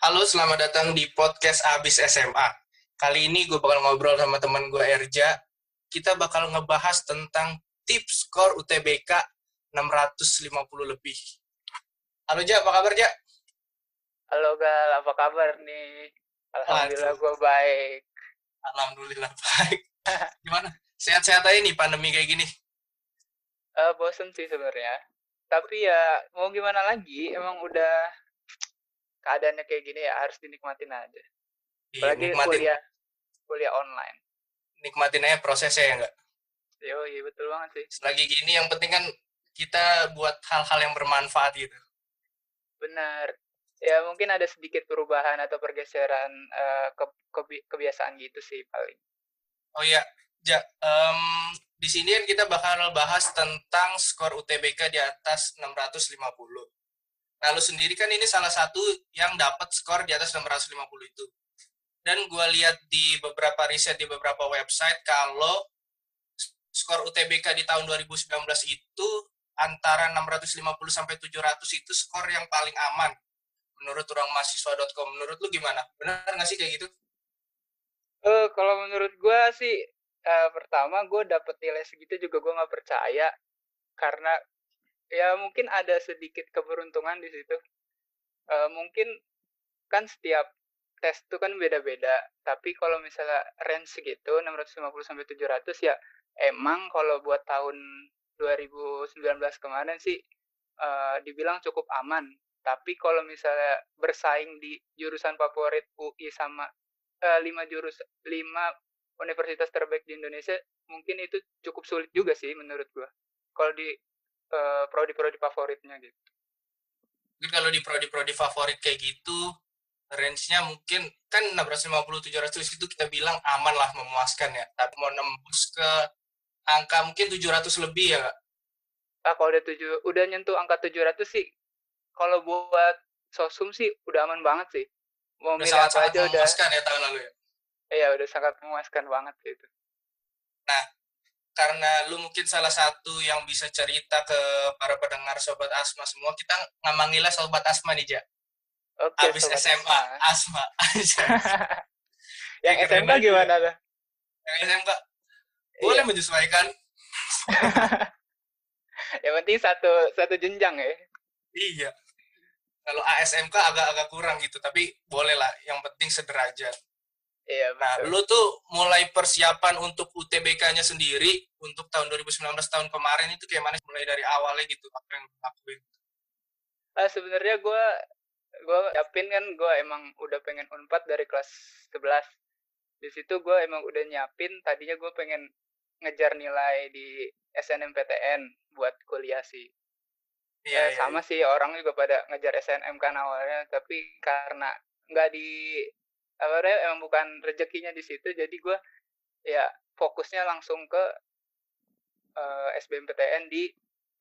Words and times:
Halo, 0.00 0.24
selamat 0.24 0.56
datang 0.56 0.96
di 0.96 1.04
podcast 1.12 1.60
Abis 1.76 2.00
SMA. 2.00 2.48
Kali 2.96 3.28
ini 3.28 3.44
gue 3.44 3.60
bakal 3.60 3.84
ngobrol 3.84 4.16
sama 4.16 4.40
teman 4.40 4.72
gue 4.72 4.80
Erja. 4.80 5.36
Kita 5.92 6.16
bakal 6.16 6.48
ngebahas 6.48 7.04
tentang 7.04 7.60
tips 7.84 8.24
skor 8.24 8.56
UTBK 8.56 9.12
650 9.68 10.64
lebih. 10.96 11.18
Halo 12.32 12.40
Ja, 12.40 12.64
apa 12.64 12.72
kabar 12.72 12.96
Ja? 12.96 13.12
Halo 14.32 14.56
Gal, 14.56 15.04
apa 15.04 15.12
kabar 15.12 15.60
nih? 15.60 16.08
Alhamdulillah 16.56 17.12
gue 17.20 17.32
baik. 17.36 18.00
Alhamdulillah 18.64 19.28
baik. 19.44 19.80
Gimana? 20.40 20.72
Sehat-sehat 20.96 21.44
aja 21.44 21.60
nih 21.60 21.76
pandemi 21.76 22.16
kayak 22.16 22.32
gini? 22.32 22.48
Uh, 23.76 23.92
bosen 24.00 24.32
sih 24.32 24.48
sebenarnya. 24.48 25.11
Tapi 25.52 25.84
ya 25.84 26.02
mau 26.32 26.48
gimana 26.48 26.80
lagi, 26.88 27.28
emang 27.36 27.60
udah 27.60 27.94
keadaannya 29.20 29.68
kayak 29.68 29.84
gini 29.84 30.00
ya 30.00 30.16
harus 30.24 30.40
dinikmatin 30.40 30.88
aja. 30.88 31.22
Iya, 31.92 32.00
Apalagi 32.00 32.24
nikmatin, 32.32 32.48
kuliah 32.56 32.80
kuliah 33.44 33.72
online. 33.76 34.18
nikmatin 34.80 35.22
aja 35.28 35.38
prosesnya 35.44 35.84
ya 35.84 35.94
enggak? 36.00 36.14
Yo, 36.82 36.98
iya 37.04 37.20
betul 37.22 37.46
banget 37.52 37.70
sih. 37.76 37.84
Selagi 38.00 38.24
gini 38.26 38.56
yang 38.56 38.66
penting 38.72 38.90
kan 38.90 39.04
kita 39.52 40.10
buat 40.16 40.40
hal-hal 40.48 40.78
yang 40.88 40.94
bermanfaat 40.96 41.52
gitu. 41.54 41.76
Benar. 42.80 43.36
Ya 43.78 44.02
mungkin 44.08 44.32
ada 44.32 44.48
sedikit 44.48 44.88
perubahan 44.88 45.36
atau 45.44 45.60
pergeseran 45.60 46.32
uh, 46.50 46.88
ke, 46.96 47.04
kebi- 47.30 47.64
kebiasaan 47.68 48.16
gitu 48.18 48.40
sih 48.40 48.64
paling. 48.72 48.98
Oh 49.76 49.84
iya, 49.84 50.02
Ja, 50.42 50.58
em, 50.82 51.18
di 51.82 51.90
sini 51.90 52.14
kan 52.14 52.24
kita 52.30 52.44
bakal 52.46 52.94
bahas 52.94 53.34
tentang 53.34 53.98
skor 53.98 54.38
UTBK 54.38 54.86
di 54.94 55.02
atas 55.02 55.58
650. 55.58 56.14
Nah, 57.42 57.50
lu 57.50 57.58
sendiri 57.58 57.98
kan 57.98 58.06
ini 58.06 58.22
salah 58.22 58.54
satu 58.54 58.78
yang 59.18 59.34
dapat 59.34 59.66
skor 59.74 60.06
di 60.06 60.14
atas 60.14 60.30
650 60.30 60.78
itu. 61.02 61.26
Dan 62.06 62.30
gua 62.30 62.46
lihat 62.54 62.78
di 62.86 63.18
beberapa 63.18 63.66
riset 63.66 63.98
di 63.98 64.06
beberapa 64.06 64.46
website 64.46 65.02
kalau 65.02 65.66
skor 66.70 67.02
UTBK 67.02 67.50
di 67.58 67.66
tahun 67.66 67.82
2019 67.90 68.30
itu 68.70 69.08
antara 69.58 70.14
650 70.14 70.62
sampai 70.86 71.18
700 71.18 71.58
itu 71.66 71.92
skor 71.98 72.30
yang 72.30 72.46
paling 72.46 72.74
aman 72.94 73.10
menurut 73.82 74.06
orang 74.06 74.30
mahasiswa.com. 74.38 75.18
Menurut 75.18 75.34
lu 75.42 75.50
gimana? 75.50 75.82
Benar 75.98 76.30
nggak 76.30 76.46
sih 76.46 76.54
kayak 76.54 76.78
gitu? 76.78 76.86
Eh 78.22 78.46
kalau 78.54 78.86
menurut 78.86 79.10
gue 79.18 79.40
sih 79.58 79.82
eh, 80.22 80.48
pertama 80.54 81.02
gue 81.10 81.22
dapet 81.26 81.56
nilai 81.58 81.82
segitu 81.82 82.14
juga 82.28 82.38
gue 82.38 82.52
nggak 82.54 82.72
percaya 82.72 83.28
karena 83.98 84.32
ya 85.12 85.36
mungkin 85.36 85.68
ada 85.68 85.98
sedikit 86.00 86.46
keberuntungan 86.54 87.20
di 87.20 87.28
situ. 87.28 87.56
Eh, 88.50 88.68
mungkin 88.72 89.08
kan 89.90 90.08
setiap 90.08 90.48
tes 91.02 91.18
itu 91.26 91.36
kan 91.36 91.52
beda-beda. 91.58 92.22
Tapi 92.46 92.72
kalau 92.78 93.02
misalnya 93.02 93.42
range 93.68 93.98
segitu 94.00 94.38
650 94.40 95.02
sampai 95.04 95.26
700 95.26 95.76
ya 95.82 95.94
emang 96.48 96.88
kalau 96.94 97.20
buat 97.20 97.42
tahun 97.44 97.76
2019 98.40 99.18
kemarin 99.62 99.98
sih 100.00 100.18
eh, 100.80 101.16
dibilang 101.26 101.58
cukup 101.60 101.84
aman. 102.02 102.24
Tapi 102.62 102.94
kalau 102.94 103.26
misalnya 103.26 103.82
bersaing 103.98 104.62
di 104.62 104.78
jurusan 104.94 105.34
favorit 105.34 105.90
UI 105.98 106.30
sama 106.30 106.66
lima 107.22 107.62
jurus 107.70 108.02
lima 108.26 108.74
universitas 109.20 109.68
terbaik 109.68 110.06
di 110.08 110.16
Indonesia 110.16 110.56
mungkin 110.88 111.20
itu 111.20 111.36
cukup 111.60 111.84
sulit 111.84 112.10
juga 112.14 112.32
sih 112.32 112.54
menurut 112.56 112.88
gua 112.94 113.08
kalau 113.52 113.72
di 113.76 113.92
eh, 114.52 114.84
prodi-prodi 114.88 115.36
favoritnya 115.36 116.00
gitu. 116.00 116.16
Mungkin 117.36 117.50
kalau 117.50 117.68
di 117.68 117.80
prodi-prodi 117.82 118.32
favorit 118.32 118.78
kayak 118.80 118.98
gitu 119.02 119.52
range-nya 120.12 120.60
mungkin 120.68 121.08
kan 121.32 121.44
650 121.56 122.28
700 122.28 122.76
itu 122.76 122.84
kita 122.84 123.08
bilang 123.08 123.32
aman 123.56 123.72
lah 123.72 123.90
memuaskan 123.96 124.52
ya 124.52 124.68
tapi 124.76 124.92
mau 125.00 125.08
nembus 125.08 125.72
ke 125.72 125.88
angka 126.68 127.08
mungkin 127.08 127.32
700 127.32 127.64
lebih 127.88 128.12
ya 128.12 128.20
Kak? 128.20 128.36
ah 129.22 129.34
kalau 129.40 129.48
udah 129.56 129.64
tujuh 129.64 130.04
udah 130.04 130.24
nyentuh 130.28 130.52
angka 130.60 130.84
700 130.84 131.24
sih 131.24 131.48
kalau 132.12 132.44
buat 132.44 132.96
sosum 133.32 133.72
sih 133.72 133.88
udah 134.04 134.28
aman 134.28 134.44
banget 134.44 134.68
sih. 134.68 134.84
Mau 135.40 135.56
udah 135.56 135.64
milih 135.64 135.80
apa 135.80 135.98
aja 136.06 136.20
udah 136.28 136.44
ya 136.44 136.82
tahun 136.84 137.00
lalu 137.08 137.18
ya 137.24 137.32
iya 137.92 138.10
udah 138.12 138.26
sangat 138.26 138.56
memuaskan 138.58 139.04
banget 139.06 139.36
gitu 139.44 139.66
karena 141.52 142.08
lu 142.08 142.16
mungkin 142.16 142.48
salah 142.48 142.72
satu 142.72 143.20
yang 143.20 143.44
bisa 143.44 143.68
cerita 143.68 144.24
ke 144.24 144.40
para 144.80 144.96
pendengar 144.96 145.36
sobat 145.36 145.68
asma 145.76 146.00
semua 146.08 146.32
kita 146.32 146.56
ngamangilah 146.80 147.28
sobat 147.28 147.60
asma 147.68 147.92
nih 147.92 148.08
Ja 148.08 148.20
oke 149.04 149.20
habis 149.20 149.44
Sobat 149.44 149.60
SMA 149.60 150.00
Asma. 150.24 150.64
asma 150.96 151.28
yang 152.64 152.76
Ya, 152.80 152.88
SMK 152.88 153.04
aja. 153.04 153.20
gimana 153.20 153.54
tuh 153.60 153.74
yang 154.48 154.56
SMK 154.64 154.90
boleh 155.84 156.00
Iya. 156.00 156.08
menyesuaikan 156.08 156.66
yang 159.24 159.34
penting 159.44 159.58
satu 159.60 159.92
satu 160.16 160.34
jenjang 160.40 160.80
ya 160.80 160.88
Iya. 161.52 161.90
Kalau 162.82 163.04
ASMK 163.04 163.52
agak-agak 163.52 164.08
kurang 164.08 164.40
gitu, 164.40 164.56
tapi 164.56 164.88
boleh 165.04 165.36
lah. 165.36 165.52
Yang 165.62 165.84
penting 165.84 166.08
sederajat. 166.08 166.72
Iya 167.46 167.74
Nah, 167.74 168.06
lu 168.06 168.22
tuh 168.24 168.62
mulai 168.70 169.10
persiapan 169.10 169.78
untuk 169.82 170.10
UTBK-nya 170.14 170.82
sendiri 170.84 171.42
untuk 171.58 171.90
tahun 171.90 172.10
2019 172.10 172.54
tahun 172.70 172.88
kemarin 172.90 173.34
itu 173.34 173.44
kayak 173.50 173.62
mana? 173.66 173.76
Mulai 173.86 174.04
dari 174.06 174.22
awalnya 174.22 174.64
gitu, 174.66 174.86
apa 174.90 175.10
yang 175.14 175.26
lakuin? 175.42 175.80
Ah, 176.92 177.08
sebenarnya 177.08 177.56
gue 177.58 177.84
gue 178.62 178.78
nyiapin 178.94 179.26
kan 179.26 179.44
gue 179.58 179.72
emang 179.82 180.02
udah 180.22 180.38
pengen 180.44 180.68
unpad 180.70 181.02
dari 181.08 181.24
kelas 181.26 181.48
11 181.90 182.22
di 183.02 183.08
situ 183.10 183.42
gue 183.42 183.56
emang 183.66 183.82
udah 183.82 184.06
nyiapin 184.06 184.52
tadinya 184.62 184.94
gue 184.94 185.10
pengen 185.18 185.50
ngejar 185.98 186.38
nilai 186.38 186.92
di 186.94 187.26
SNMPTN 187.58 188.72
buat 188.76 188.94
kuliah 189.08 189.42
sih 189.42 189.66
Iya, 190.62 190.78
Eh, 190.78 190.90
sama 190.94 191.18
sih 191.26 191.42
orang 191.42 191.74
juga 191.74 191.90
pada 191.90 192.22
ngejar 192.30 192.54
SNM 192.54 192.94
kan 193.02 193.18
awalnya 193.18 193.66
tapi 193.66 193.98
karena 194.22 194.70
nggak 195.10 195.28
di 195.34 195.48
apa 196.42 196.58
emang 196.90 196.98
bukan 197.06 197.38
rezekinya 197.46 197.94
di 197.94 198.02
situ 198.02 198.34
jadi 198.34 198.50
gue 198.50 198.76
ya 199.46 199.66
fokusnya 199.94 200.42
langsung 200.42 200.82
ke 200.90 201.04
eh, 202.34 202.70
SBMPTN 202.82 203.46
di 203.46 203.70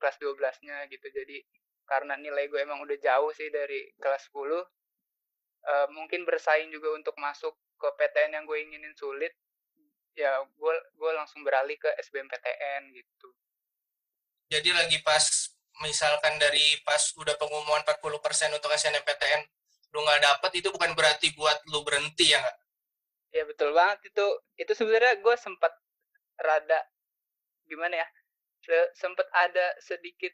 kelas 0.01 0.17
12-nya 0.17 0.89
gitu. 0.89 1.07
Jadi 1.13 1.37
karena 1.85 2.17
nilai 2.17 2.49
gue 2.49 2.59
emang 2.61 2.81
udah 2.81 2.97
jauh 2.97 3.29
sih 3.35 3.53
dari 3.53 3.89
kelas 4.01 4.31
10 4.33 4.41
eh, 4.41 5.87
mungkin 5.93 6.25
bersaing 6.25 6.73
juga 6.73 6.93
untuk 6.97 7.15
masuk 7.21 7.53
ke 7.77 7.87
PTN 7.97 8.41
yang 8.41 8.45
gue 8.45 8.57
inginin 8.61 8.93
sulit 8.97 9.33
ya 10.13 10.43
gue 10.43 10.75
gue 10.97 11.11
langsung 11.15 11.41
beralih 11.41 11.77
ke 11.79 11.89
SBMPTN 12.01 12.91
gitu. 12.93 13.29
Jadi 14.51 14.69
lagi 14.75 14.99
pas, 14.99 15.23
misalkan 15.79 16.35
dari 16.35 16.75
pas 16.83 16.99
udah 17.15 17.39
pengumuman 17.39 17.87
40% 17.87 18.51
untuk 18.51 18.67
SNMPTN, 18.67 19.47
lu 19.93 19.99
nggak 20.05 20.21
dapet, 20.27 20.51
itu 20.59 20.67
bukan 20.75 20.91
berarti 20.99 21.27
buat 21.39 21.57
lu 21.71 21.79
berhenti 21.87 22.25
ya 22.33 22.37
nggak? 22.43 22.57
Ya 23.37 23.43
betul 23.49 23.69
banget 23.77 23.99
itu. 24.11 24.25
Itu 24.61 24.71
sebenarnya 24.79 25.13
gue 25.25 25.35
sempat 25.45 25.73
rada 26.47 26.79
gimana 27.71 27.95
ya? 28.03 28.07
se- 28.65 28.91
Sempat 29.01 29.27
ada 29.45 29.67
sedikit 29.89 30.33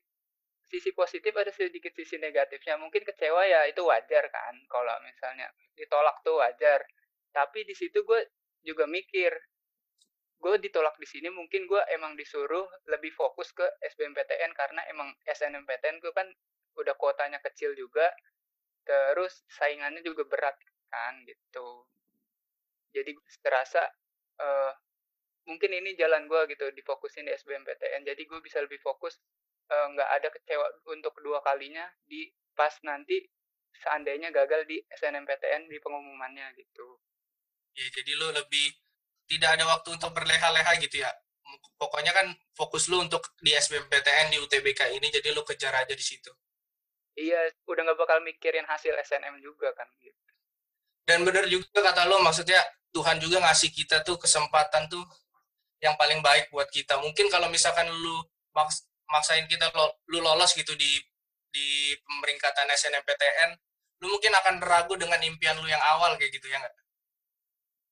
sisi 0.71 0.91
positif, 1.01 1.33
ada 1.41 1.51
sedikit 1.61 1.93
sisi 1.99 2.15
negatifnya. 2.25 2.75
Mungkin 2.83 3.03
kecewa 3.09 3.43
ya 3.53 3.61
itu 3.71 3.81
wajar 3.91 4.25
kan. 4.37 4.55
Kalau 4.73 4.95
misalnya 5.07 5.47
ditolak 5.79 6.17
tuh 6.25 6.35
wajar. 6.43 6.81
Tapi 7.37 7.59
di 7.69 7.75
situ 7.77 7.99
gue 8.09 8.21
juga 8.65 8.85
mikir, 8.89 9.31
gue 10.43 10.55
ditolak 10.65 10.95
di 11.01 11.07
sini 11.13 11.29
mungkin 11.39 11.61
gue 11.71 11.81
emang 11.97 12.13
disuruh 12.19 12.65
lebih 12.93 13.11
fokus 13.19 13.49
ke 13.57 13.65
SBMPTN 13.89 14.51
karena 14.59 14.81
emang 14.93 15.09
SNMPTN 15.25 15.97
gue 16.03 16.13
kan 16.19 16.27
udah 16.81 16.93
kuotanya 17.01 17.39
kecil 17.47 17.71
juga. 17.77 18.05
Terus 18.87 19.43
saingannya 19.51 19.99
juga 19.99 20.23
berat 20.23 20.55
kan 20.87 21.19
gitu 21.27 21.83
jadi 22.95 23.11
terasa 23.43 23.83
eh 24.39 24.73
mungkin 25.47 25.71
ini 25.71 25.95
jalan 25.99 26.27
gue 26.27 26.55
gitu 26.55 26.71
difokusin 26.71 27.27
di 27.27 27.35
SBMPTN 27.35 28.07
jadi 28.07 28.21
gue 28.23 28.39
bisa 28.39 28.63
lebih 28.63 28.79
fokus 28.79 29.19
eh, 29.67 29.87
nggak 29.91 30.09
ada 30.19 30.27
kecewa 30.31 30.67
untuk 30.91 31.11
kedua 31.19 31.43
kalinya 31.43 31.87
di 32.07 32.31
pas 32.55 32.71
nanti 32.87 33.23
seandainya 33.83 34.31
gagal 34.31 34.63
di 34.65 34.79
SNMPTN 34.95 35.67
di 35.67 35.77
pengumumannya 35.83 36.55
gitu 36.55 36.97
Ya, 37.77 37.85
jadi 37.93 38.17
lu 38.17 38.33
lebih 38.33 38.73
tidak 39.29 39.53
ada 39.53 39.69
waktu 39.69 39.93
untuk 39.93 40.09
berleha-leha 40.09 40.81
gitu 40.81 40.97
ya. 40.97 41.13
Pokoknya 41.77 42.09
kan 42.09 42.33
fokus 42.57 42.89
lu 42.89 43.05
untuk 43.05 43.21
di 43.37 43.53
SBMPTN 43.53 44.33
di 44.33 44.41
UTBK 44.41 44.97
ini, 44.97 45.13
jadi 45.13 45.29
lu 45.29 45.45
kejar 45.45 45.77
aja 45.77 45.93
di 45.93 46.01
situ. 46.01 46.33
Iya 47.17 47.49
udah 47.65 47.81
nggak 47.81 47.99
bakal 47.99 48.21
mikirin 48.21 48.63
hasil 48.69 48.93
SNM 48.93 49.41
juga 49.41 49.73
kan 49.73 49.89
gitu 49.99 50.15
Dan 51.07 51.23
bener 51.23 51.47
juga 51.47 51.79
kata 51.79 52.03
lu, 52.03 52.19
maksudnya 52.19 52.59
Tuhan 52.91 53.17
juga 53.23 53.39
ngasih 53.39 53.71
kita 53.71 54.03
tuh 54.03 54.19
kesempatan 54.19 54.91
tuh 54.91 55.07
yang 55.79 55.95
paling 55.95 56.19
baik 56.19 56.51
buat 56.51 56.67
kita. 56.67 56.99
Mungkin 56.99 57.31
kalau 57.31 57.47
misalkan 57.47 57.87
lu 57.87 58.27
maks- 58.51 58.91
maksain 59.07 59.47
kita 59.47 59.71
lo, 59.71 60.03
lu 60.11 60.19
lolos 60.19 60.51
gitu 60.51 60.75
di 60.75 60.99
di 61.47 61.95
pemeringkatan 62.03 62.67
SNMPTN, 62.75 63.55
lu 64.03 64.11
mungkin 64.11 64.35
akan 64.35 64.59
ragu 64.59 64.99
dengan 64.99 65.23
impian 65.23 65.55
lu 65.63 65.71
yang 65.71 65.79
awal 65.95 66.19
kayak 66.19 66.33
gitu 66.35 66.51
ya 66.51 66.59
nggak? 66.59 66.75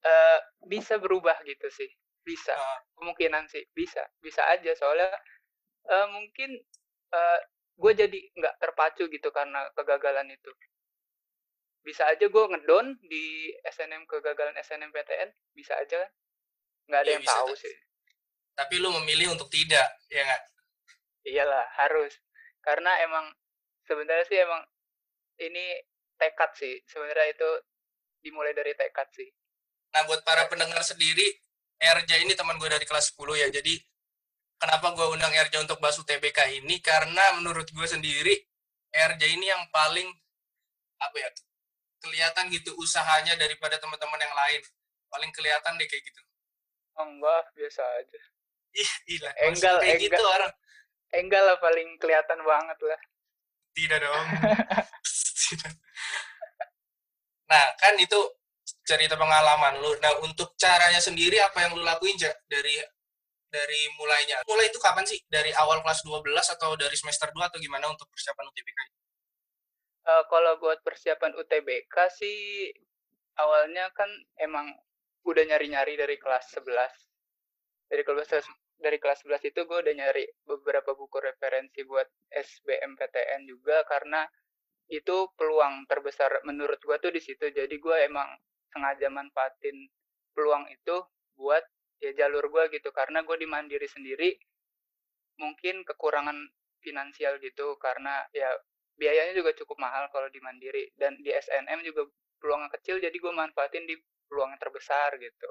Uh, 0.06 0.40
bisa 0.68 1.00
berubah 1.00 1.40
gitu 1.48 1.72
sih, 1.72 1.90
bisa. 2.22 2.52
Uh, 2.52 2.80
Kemungkinan 3.00 3.48
sih 3.48 3.64
bisa, 3.72 4.04
bisa 4.20 4.44
aja 4.52 4.76
soalnya 4.76 5.08
uh, 5.88 6.08
mungkin 6.12 6.62
uh, 7.16 7.40
gue 7.76 7.92
jadi 7.92 8.20
nggak 8.36 8.56
terpacu 8.60 9.08
gitu 9.12 9.30
karena 9.36 9.68
kegagalan 9.76 10.32
itu. 10.32 10.52
Bisa 11.86 12.10
aja 12.10 12.26
gue 12.26 12.44
ngedon 12.50 12.98
di 13.06 13.54
SNM 13.62 14.10
kegagalan 14.10 14.58
SNMPTN, 14.58 15.30
bisa 15.54 15.78
aja 15.78 16.02
kan? 16.02 16.12
Nggak 16.90 17.00
ada 17.02 17.10
Iya, 17.10 17.16
yang 17.20 17.26
bisa, 17.26 17.38
tahu 17.38 17.52
sih. 17.58 17.76
tapi 18.56 18.80
lu 18.80 18.88
memilih 19.04 19.36
untuk 19.36 19.52
tidak, 19.52 19.84
ya 20.08 20.24
nggak? 20.24 20.44
Iyalah 21.28 21.66
harus, 21.76 22.16
karena 22.64 23.04
emang 23.04 23.26
sebenarnya 23.84 24.26
sih 24.26 24.40
emang 24.40 24.64
ini 25.44 25.76
tekad 26.16 26.52
sih. 26.56 26.80
Sebenarnya 26.88 27.36
itu 27.36 27.50
dimulai 28.24 28.56
dari 28.56 28.72
tekad 28.74 29.12
sih. 29.12 29.28
Nah, 29.94 30.08
buat 30.08 30.24
para 30.24 30.48
pendengar 30.48 30.82
sendiri, 30.82 31.24
Erja 31.76 32.16
ini 32.24 32.32
teman 32.34 32.56
gue 32.56 32.72
dari 32.72 32.88
kelas 32.88 33.12
10 33.12 33.36
ya. 33.36 33.48
Jadi, 33.52 33.76
kenapa 34.60 34.96
gue 34.96 35.08
undang 35.14 35.34
Erja 35.34 35.62
untuk 35.62 35.80
bahas 35.80 35.98
UTBK 36.00 36.62
ini? 36.64 36.80
Karena 36.80 37.36
menurut 37.40 37.68
gue 37.70 37.88
sendiri, 37.88 38.36
Erja 38.92 39.28
ini 39.28 39.52
yang 39.52 39.68
paling, 39.72 40.08
apa 41.02 41.16
ya, 41.20 41.30
kelihatan 42.00 42.54
gitu 42.54 42.72
usahanya 42.78 43.36
daripada 43.36 43.82
teman-teman 43.82 44.22
yang 44.22 44.36
lain. 44.36 44.62
Paling 45.10 45.32
kelihatan 45.34 45.76
deh 45.80 45.88
kayak 45.88 46.04
gitu. 46.06 46.22
Oh, 46.96 47.06
enggak, 47.08 47.44
biasa 47.58 47.82
aja. 48.00 48.20
Ih, 48.76 48.92
gila. 49.08 49.32
Enggal, 49.48 49.76
kayak 49.80 50.00
enggal. 50.00 50.06
gitu 50.12 50.24
orang. 50.24 50.52
Enggak 51.16 51.42
lah 51.48 51.58
paling 51.60 51.90
kelihatan 52.00 52.40
banget 52.44 52.78
lah. 52.84 53.02
Tidak 53.76 53.98
dong. 54.00 54.26
Tidak. 55.46 55.74
Nah, 57.46 57.66
kan 57.78 57.94
itu 58.00 58.20
cerita 58.86 59.16
pengalaman 59.20 59.80
lu. 59.80 59.92
Nah, 60.00 60.24
untuk 60.24 60.56
caranya 60.56 61.00
sendiri 61.00 61.38
apa 61.42 61.66
yang 61.66 61.76
lu 61.76 61.84
lakuin 61.84 62.16
Ja? 62.18 62.32
dari 62.48 62.80
dari 63.56 63.82
mulainya? 63.96 64.44
Mulai 64.44 64.68
itu 64.68 64.80
kapan 64.84 65.08
sih? 65.08 65.20
Dari 65.32 65.56
awal 65.56 65.80
kelas 65.80 66.04
12 66.04 66.28
atau 66.60 66.76
dari 66.76 66.96
semester 67.00 67.32
2 67.32 67.40
atau 67.48 67.60
gimana 67.64 67.88
untuk 67.88 68.12
persiapan 68.12 68.52
UTBK? 68.52 68.80
Eh, 70.06 70.24
kalau 70.30 70.54
buat 70.62 70.84
persiapan 70.84 71.34
UTBK 71.34 71.96
sih 72.14 72.70
awalnya 73.40 73.90
kan 73.96 74.08
emang 74.38 74.70
udah 75.26 75.44
nyari-nyari 75.50 75.98
dari 75.98 76.20
kelas 76.22 76.54
11. 76.62 76.94
Dari 77.90 78.04
kelas 78.06 78.30
dari 78.78 78.98
kelas 79.02 79.26
11 79.26 79.50
itu 79.50 79.60
gue 79.66 79.78
udah 79.82 79.96
nyari 79.98 80.28
beberapa 80.46 80.94
buku 80.94 81.18
referensi 81.24 81.82
buat 81.88 82.06
SBMPTN 82.30 83.48
juga 83.50 83.82
karena 83.88 84.28
itu 84.92 85.32
peluang 85.34 85.90
terbesar 85.90 86.44
menurut 86.46 86.78
gue 86.78 86.98
tuh 87.02 87.10
di 87.10 87.22
situ. 87.24 87.50
Jadi 87.50 87.76
gue 87.82 87.98
emang 88.06 88.30
sengaja 88.70 89.10
manfaatin 89.10 89.90
peluang 90.38 90.70
itu 90.70 91.02
buat 91.40 91.66
ya 92.06 92.12
jalur 92.26 92.46
gue 92.50 92.64
gitu. 92.78 92.90
Karena 92.94 93.26
gue 93.26 93.36
di 93.40 93.48
mandiri 93.50 93.90
sendiri 93.90 94.30
mungkin 95.42 95.82
kekurangan 95.82 96.38
finansial 96.80 97.42
gitu. 97.42 97.76
Karena 97.82 98.22
ya 98.32 98.54
biayanya 98.96 99.34
juga 99.36 99.52
cukup 99.58 99.82
mahal 99.82 100.08
kalau 100.14 100.30
di 100.32 100.40
mandiri 100.40 100.94
dan 100.96 101.18
di 101.20 101.34
SNM 101.34 101.84
juga 101.84 102.08
peluangnya 102.40 102.72
kecil 102.80 103.02
jadi 103.02 103.16
gue 103.16 103.34
manfaatin 103.34 103.84
di 103.90 103.96
peluang 104.30 104.56
yang 104.56 104.62
terbesar 104.62 105.18
gitu. 105.20 105.50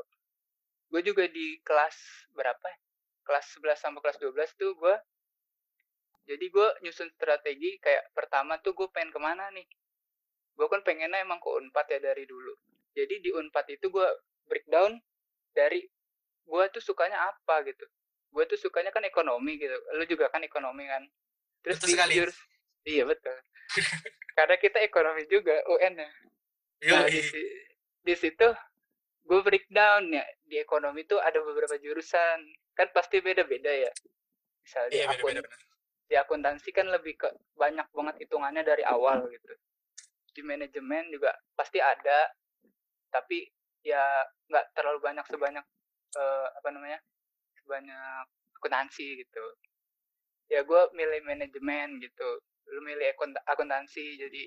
Gue 0.89 1.01
juga 1.03 1.27
di 1.29 1.59
kelas 1.61 2.31
berapa 2.33 2.67
ya? 2.71 2.79
kelas 3.25 3.57
11 3.57 3.81
sampai 3.81 4.01
kelas 4.05 4.19
12 4.21 4.61
tuh 4.61 4.73
gue 4.77 4.95
jadi 6.25 6.45
gue 6.49 6.69
nyusun 6.85 7.09
strategi 7.13 7.77
kayak 7.81 8.13
pertama 8.17 8.57
tuh 8.65 8.73
gue 8.73 8.89
pengen 8.89 9.13
ke 9.13 9.21
mana 9.21 9.53
nih? 9.53 9.69
Gue 10.57 10.67
kan 10.73 10.81
pengennya 10.81 11.21
emang 11.21 11.37
ke 11.37 11.49
unpad 11.53 11.85
ya 11.93 12.01
dari 12.01 12.25
dulu. 12.25 12.53
Jadi 12.97 13.21
di 13.21 13.31
unpad 13.33 13.67
itu 13.69 13.93
gue 13.93 14.09
breakdown 14.49 14.97
dari 15.53 15.85
gue 16.45 16.65
tuh 16.71 16.83
sukanya 16.83 17.19
apa 17.27 17.65
gitu. 17.65 17.85
Gue 18.31 18.45
tuh 18.45 18.57
sukanya 18.57 18.91
kan 18.91 19.03
ekonomi 19.03 19.57
gitu. 19.57 19.75
Lu 19.95 20.05
juga 20.05 20.29
kan 20.29 20.41
ekonomi 20.41 20.85
kan. 20.85 21.03
Terus 21.61 21.79
Betul 21.79 21.89
di 21.89 21.95
sekali. 21.95 22.15
jurus- 22.19 22.45
iya 22.85 23.05
betul. 23.05 23.37
Karena 24.37 24.57
kita 24.57 24.79
ekonomi 24.81 25.25
juga 25.27 25.55
UN 25.69 25.95
ya. 25.97 26.11
Nah, 26.85 27.07
di, 27.07 27.21
di 28.03 28.15
situ 28.15 28.49
gue 29.23 29.41
breakdown 29.41 30.11
ya. 30.11 30.25
Di 30.43 30.59
ekonomi 30.59 31.05
tuh 31.05 31.19
ada 31.19 31.41
beberapa 31.41 31.77
jurusan. 31.77 32.39
Kan 32.75 32.91
pasti 32.91 33.19
beda-beda 33.19 33.71
ya. 33.71 33.91
Misalnya 34.61 34.89
di, 34.89 34.97
Iya, 34.99 35.07
akun, 35.09 35.31
beda-beda. 35.33 35.49
benar. 35.49 35.63
di 36.05 36.21
akuntansi 36.21 36.69
kan 36.69 36.85
lebih 36.87 37.17
ke 37.17 37.29
banyak 37.57 37.89
banget 37.89 38.15
hitungannya 38.21 38.61
dari 38.61 38.85
awal 38.85 39.25
gitu. 39.27 39.49
Di 40.31 40.43
manajemen 40.43 41.09
juga 41.09 41.33
pasti 41.55 41.81
ada. 41.81 42.29
Tapi 43.09 43.49
ya 43.81 44.03
nggak 44.45 44.75
terlalu 44.75 45.01
banyak 45.01 45.25
sebanyak 45.25 45.65
eh, 46.17 46.47
apa 46.59 46.69
namanya 46.75 46.99
sebanyak 47.61 48.25
akuntansi 48.61 49.07
gitu. 49.23 49.45
Ya 50.53 50.61
gue 50.63 50.83
milih 50.95 51.21
manajemen 51.25 52.01
gitu. 52.03 52.31
Lu 52.73 52.81
milih 52.85 53.13
akun- 53.17 53.45
akuntansi 53.49 54.21
jadi 54.21 54.43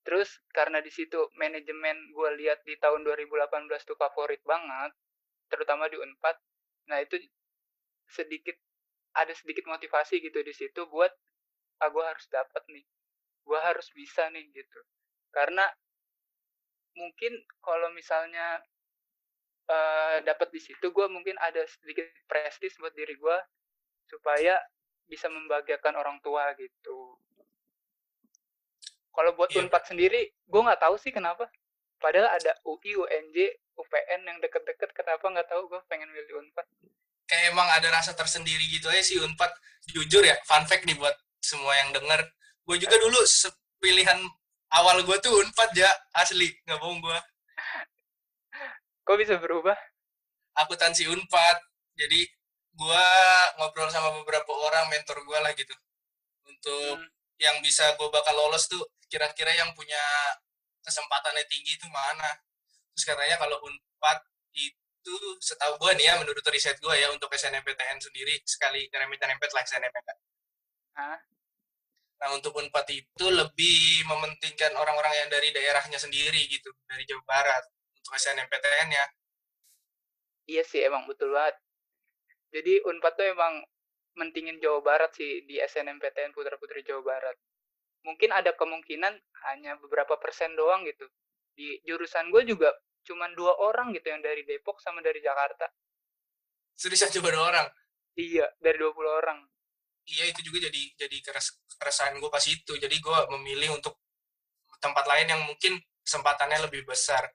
terus 0.00 0.40
karena 0.56 0.80
di 0.80 0.88
situ 0.88 1.28
manajemen 1.36 1.96
gue 2.16 2.30
lihat 2.40 2.64
di 2.64 2.72
tahun 2.80 3.04
2018 3.04 3.84
tuh 3.84 4.00
favorit 4.00 4.40
banget 4.48 4.96
terutama 5.52 5.92
di 5.92 6.00
Unpad 6.00 6.40
nah 6.88 6.98
itu 7.04 7.20
sedikit 8.08 8.56
ada 9.12 9.30
sedikit 9.36 9.68
motivasi 9.68 10.24
gitu 10.24 10.40
di 10.40 10.54
situ 10.56 10.88
buat 10.88 11.12
ah 11.84 11.88
gue 11.92 12.04
harus 12.04 12.26
dapat 12.32 12.64
nih 12.72 12.84
gue 13.44 13.60
harus 13.60 13.88
bisa 13.90 14.28
nih 14.30 14.46
gitu. 14.52 14.80
Karena 15.34 15.66
mungkin 16.94 17.32
kalau 17.64 17.88
misalnya 17.94 18.60
eh 19.70 20.16
dapat 20.26 20.50
di 20.50 20.58
situ 20.58 20.90
gue 20.90 21.06
mungkin 21.06 21.38
ada 21.38 21.62
sedikit 21.62 22.10
prestis 22.26 22.74
buat 22.82 22.90
diri 22.90 23.14
gue 23.14 23.38
supaya 24.10 24.58
bisa 25.06 25.30
membahagiakan 25.30 25.94
orang 25.94 26.18
tua 26.26 26.50
gitu 26.58 27.14
kalau 29.14 29.30
buat 29.38 29.50
Iya. 29.54 29.66
unpad 29.66 29.82
sendiri 29.86 30.34
gue 30.34 30.60
nggak 30.60 30.82
tahu 30.82 30.98
sih 30.98 31.14
kenapa 31.14 31.46
padahal 32.02 32.34
ada 32.34 32.58
UI 32.66 32.98
UNJ 32.98 33.36
UPN 33.78 34.20
yang 34.26 34.38
deket-deket 34.42 34.90
kenapa 34.90 35.22
nggak 35.22 35.46
tahu 35.46 35.70
gue 35.70 35.80
pengen 35.86 36.10
milih 36.10 36.42
unpad 36.42 36.66
Kayak 37.30 37.54
emang 37.54 37.68
ada 37.70 37.94
rasa 37.94 38.10
tersendiri 38.10 38.66
gitu 38.66 38.90
aja 38.90 38.98
sih 39.06 39.22
Unpad. 39.22 39.54
Jujur 39.94 40.18
ya, 40.26 40.34
fun 40.42 40.66
fact 40.66 40.82
nih 40.82 40.98
buat 40.98 41.14
semua 41.38 41.78
yang 41.78 41.94
denger. 41.94 42.26
Gue 42.66 42.74
juga 42.82 42.98
dulu 42.98 43.22
pilihan 43.78 44.18
awal 44.74 45.06
gue 45.06 45.14
tuh 45.22 45.30
Unpad 45.38 45.70
ya, 45.78 45.86
asli. 46.18 46.50
Nggak 46.66 46.82
bohong 46.82 46.98
gue. 46.98 47.18
Kok 49.10 49.18
bisa 49.18 49.34
berubah 49.42 49.74
akuntansi 50.54 51.10
Unpad. 51.10 51.58
Jadi 51.98 52.30
gua 52.78 53.02
ngobrol 53.58 53.90
sama 53.90 54.14
beberapa 54.22 54.54
orang 54.54 54.86
mentor 54.86 55.18
gua 55.26 55.42
lah 55.42 55.50
gitu. 55.58 55.74
Untuk 56.46 56.94
Hmm. 56.94 57.10
yang 57.42 57.58
bisa 57.58 57.98
gua 57.98 58.06
bakal 58.14 58.38
lolos 58.38 58.70
tuh 58.70 58.78
kira-kira 59.10 59.50
yang 59.50 59.74
punya 59.74 59.98
kesempatannya 60.86 61.42
tinggi 61.50 61.74
itu 61.74 61.90
mana. 61.90 62.38
Terus 62.94 63.04
katanya 63.10 63.34
kalau 63.42 63.58
Unpad 63.66 64.18
itu 64.54 65.16
setahu 65.42 65.74
gua 65.82 65.90
nih 65.98 66.06
ya 66.06 66.14
menurut 66.22 66.46
riset 66.46 66.78
gua 66.78 66.94
ya 66.94 67.10
untuk 67.10 67.34
SNMPTN 67.34 67.98
sendiri 67.98 68.38
sekali 68.46 68.86
nyerempet-nyerempet 68.94 69.50
lah 69.50 69.62
SNMPTN. 69.66 70.18
Hah? 71.02 71.18
Nah 72.22 72.28
untuk 72.38 72.54
Unpad 72.54 72.86
itu 72.94 73.26
lebih 73.26 74.06
mementingkan 74.06 74.70
orang-orang 74.78 75.26
yang 75.26 75.28
dari 75.34 75.50
daerahnya 75.50 75.98
sendiri 75.98 76.46
gitu, 76.46 76.70
dari 76.86 77.02
Jawa 77.10 77.26
Barat 77.26 77.64
untuk 78.00 78.16
SNMPTN 78.16 78.88
ya. 78.90 79.06
Iya 80.50 80.62
sih 80.66 80.80
emang 80.82 81.06
betul 81.06 81.30
banget. 81.36 81.60
Jadi 82.50 82.82
Unpad 82.82 83.14
tuh 83.14 83.26
emang 83.30 83.62
mentingin 84.18 84.58
Jawa 84.58 84.82
Barat 84.82 85.14
sih 85.14 85.46
di 85.46 85.62
SNMPTN 85.62 86.34
Putra 86.34 86.58
Putri 86.58 86.82
Jawa 86.82 87.04
Barat. 87.06 87.36
Mungkin 88.02 88.32
ada 88.34 88.56
kemungkinan 88.56 89.14
hanya 89.46 89.78
beberapa 89.78 90.18
persen 90.18 90.56
doang 90.58 90.82
gitu. 90.88 91.06
Di 91.54 91.78
jurusan 91.86 92.32
gue 92.34 92.42
juga 92.48 92.72
cuman 93.06 93.36
dua 93.38 93.54
orang 93.60 93.94
gitu 93.94 94.10
yang 94.10 94.24
dari 94.24 94.42
Depok 94.42 94.80
sama 94.82 95.04
dari 95.04 95.22
Jakarta. 95.22 95.68
Seriusan 96.74 97.12
coba 97.20 97.28
dua 97.30 97.44
orang. 97.52 97.66
Iya, 98.18 98.50
dari 98.58 98.76
20 98.76 99.06
orang. 99.06 99.38
iya 100.10 100.26
itu 100.26 100.42
juga 100.42 100.66
jadi 100.66 100.82
jadi 100.98 101.16
keres 101.22 101.62
keresahan 101.78 102.18
gue 102.18 102.26
pas 102.26 102.42
itu 102.42 102.72
jadi 102.74 102.90
gue 102.90 103.18
memilih 103.38 103.78
untuk 103.78 103.94
tempat 104.82 105.06
lain 105.06 105.28
yang 105.30 105.42
mungkin 105.46 105.78
kesempatannya 106.02 106.66
lebih 106.66 106.82
besar 106.82 107.30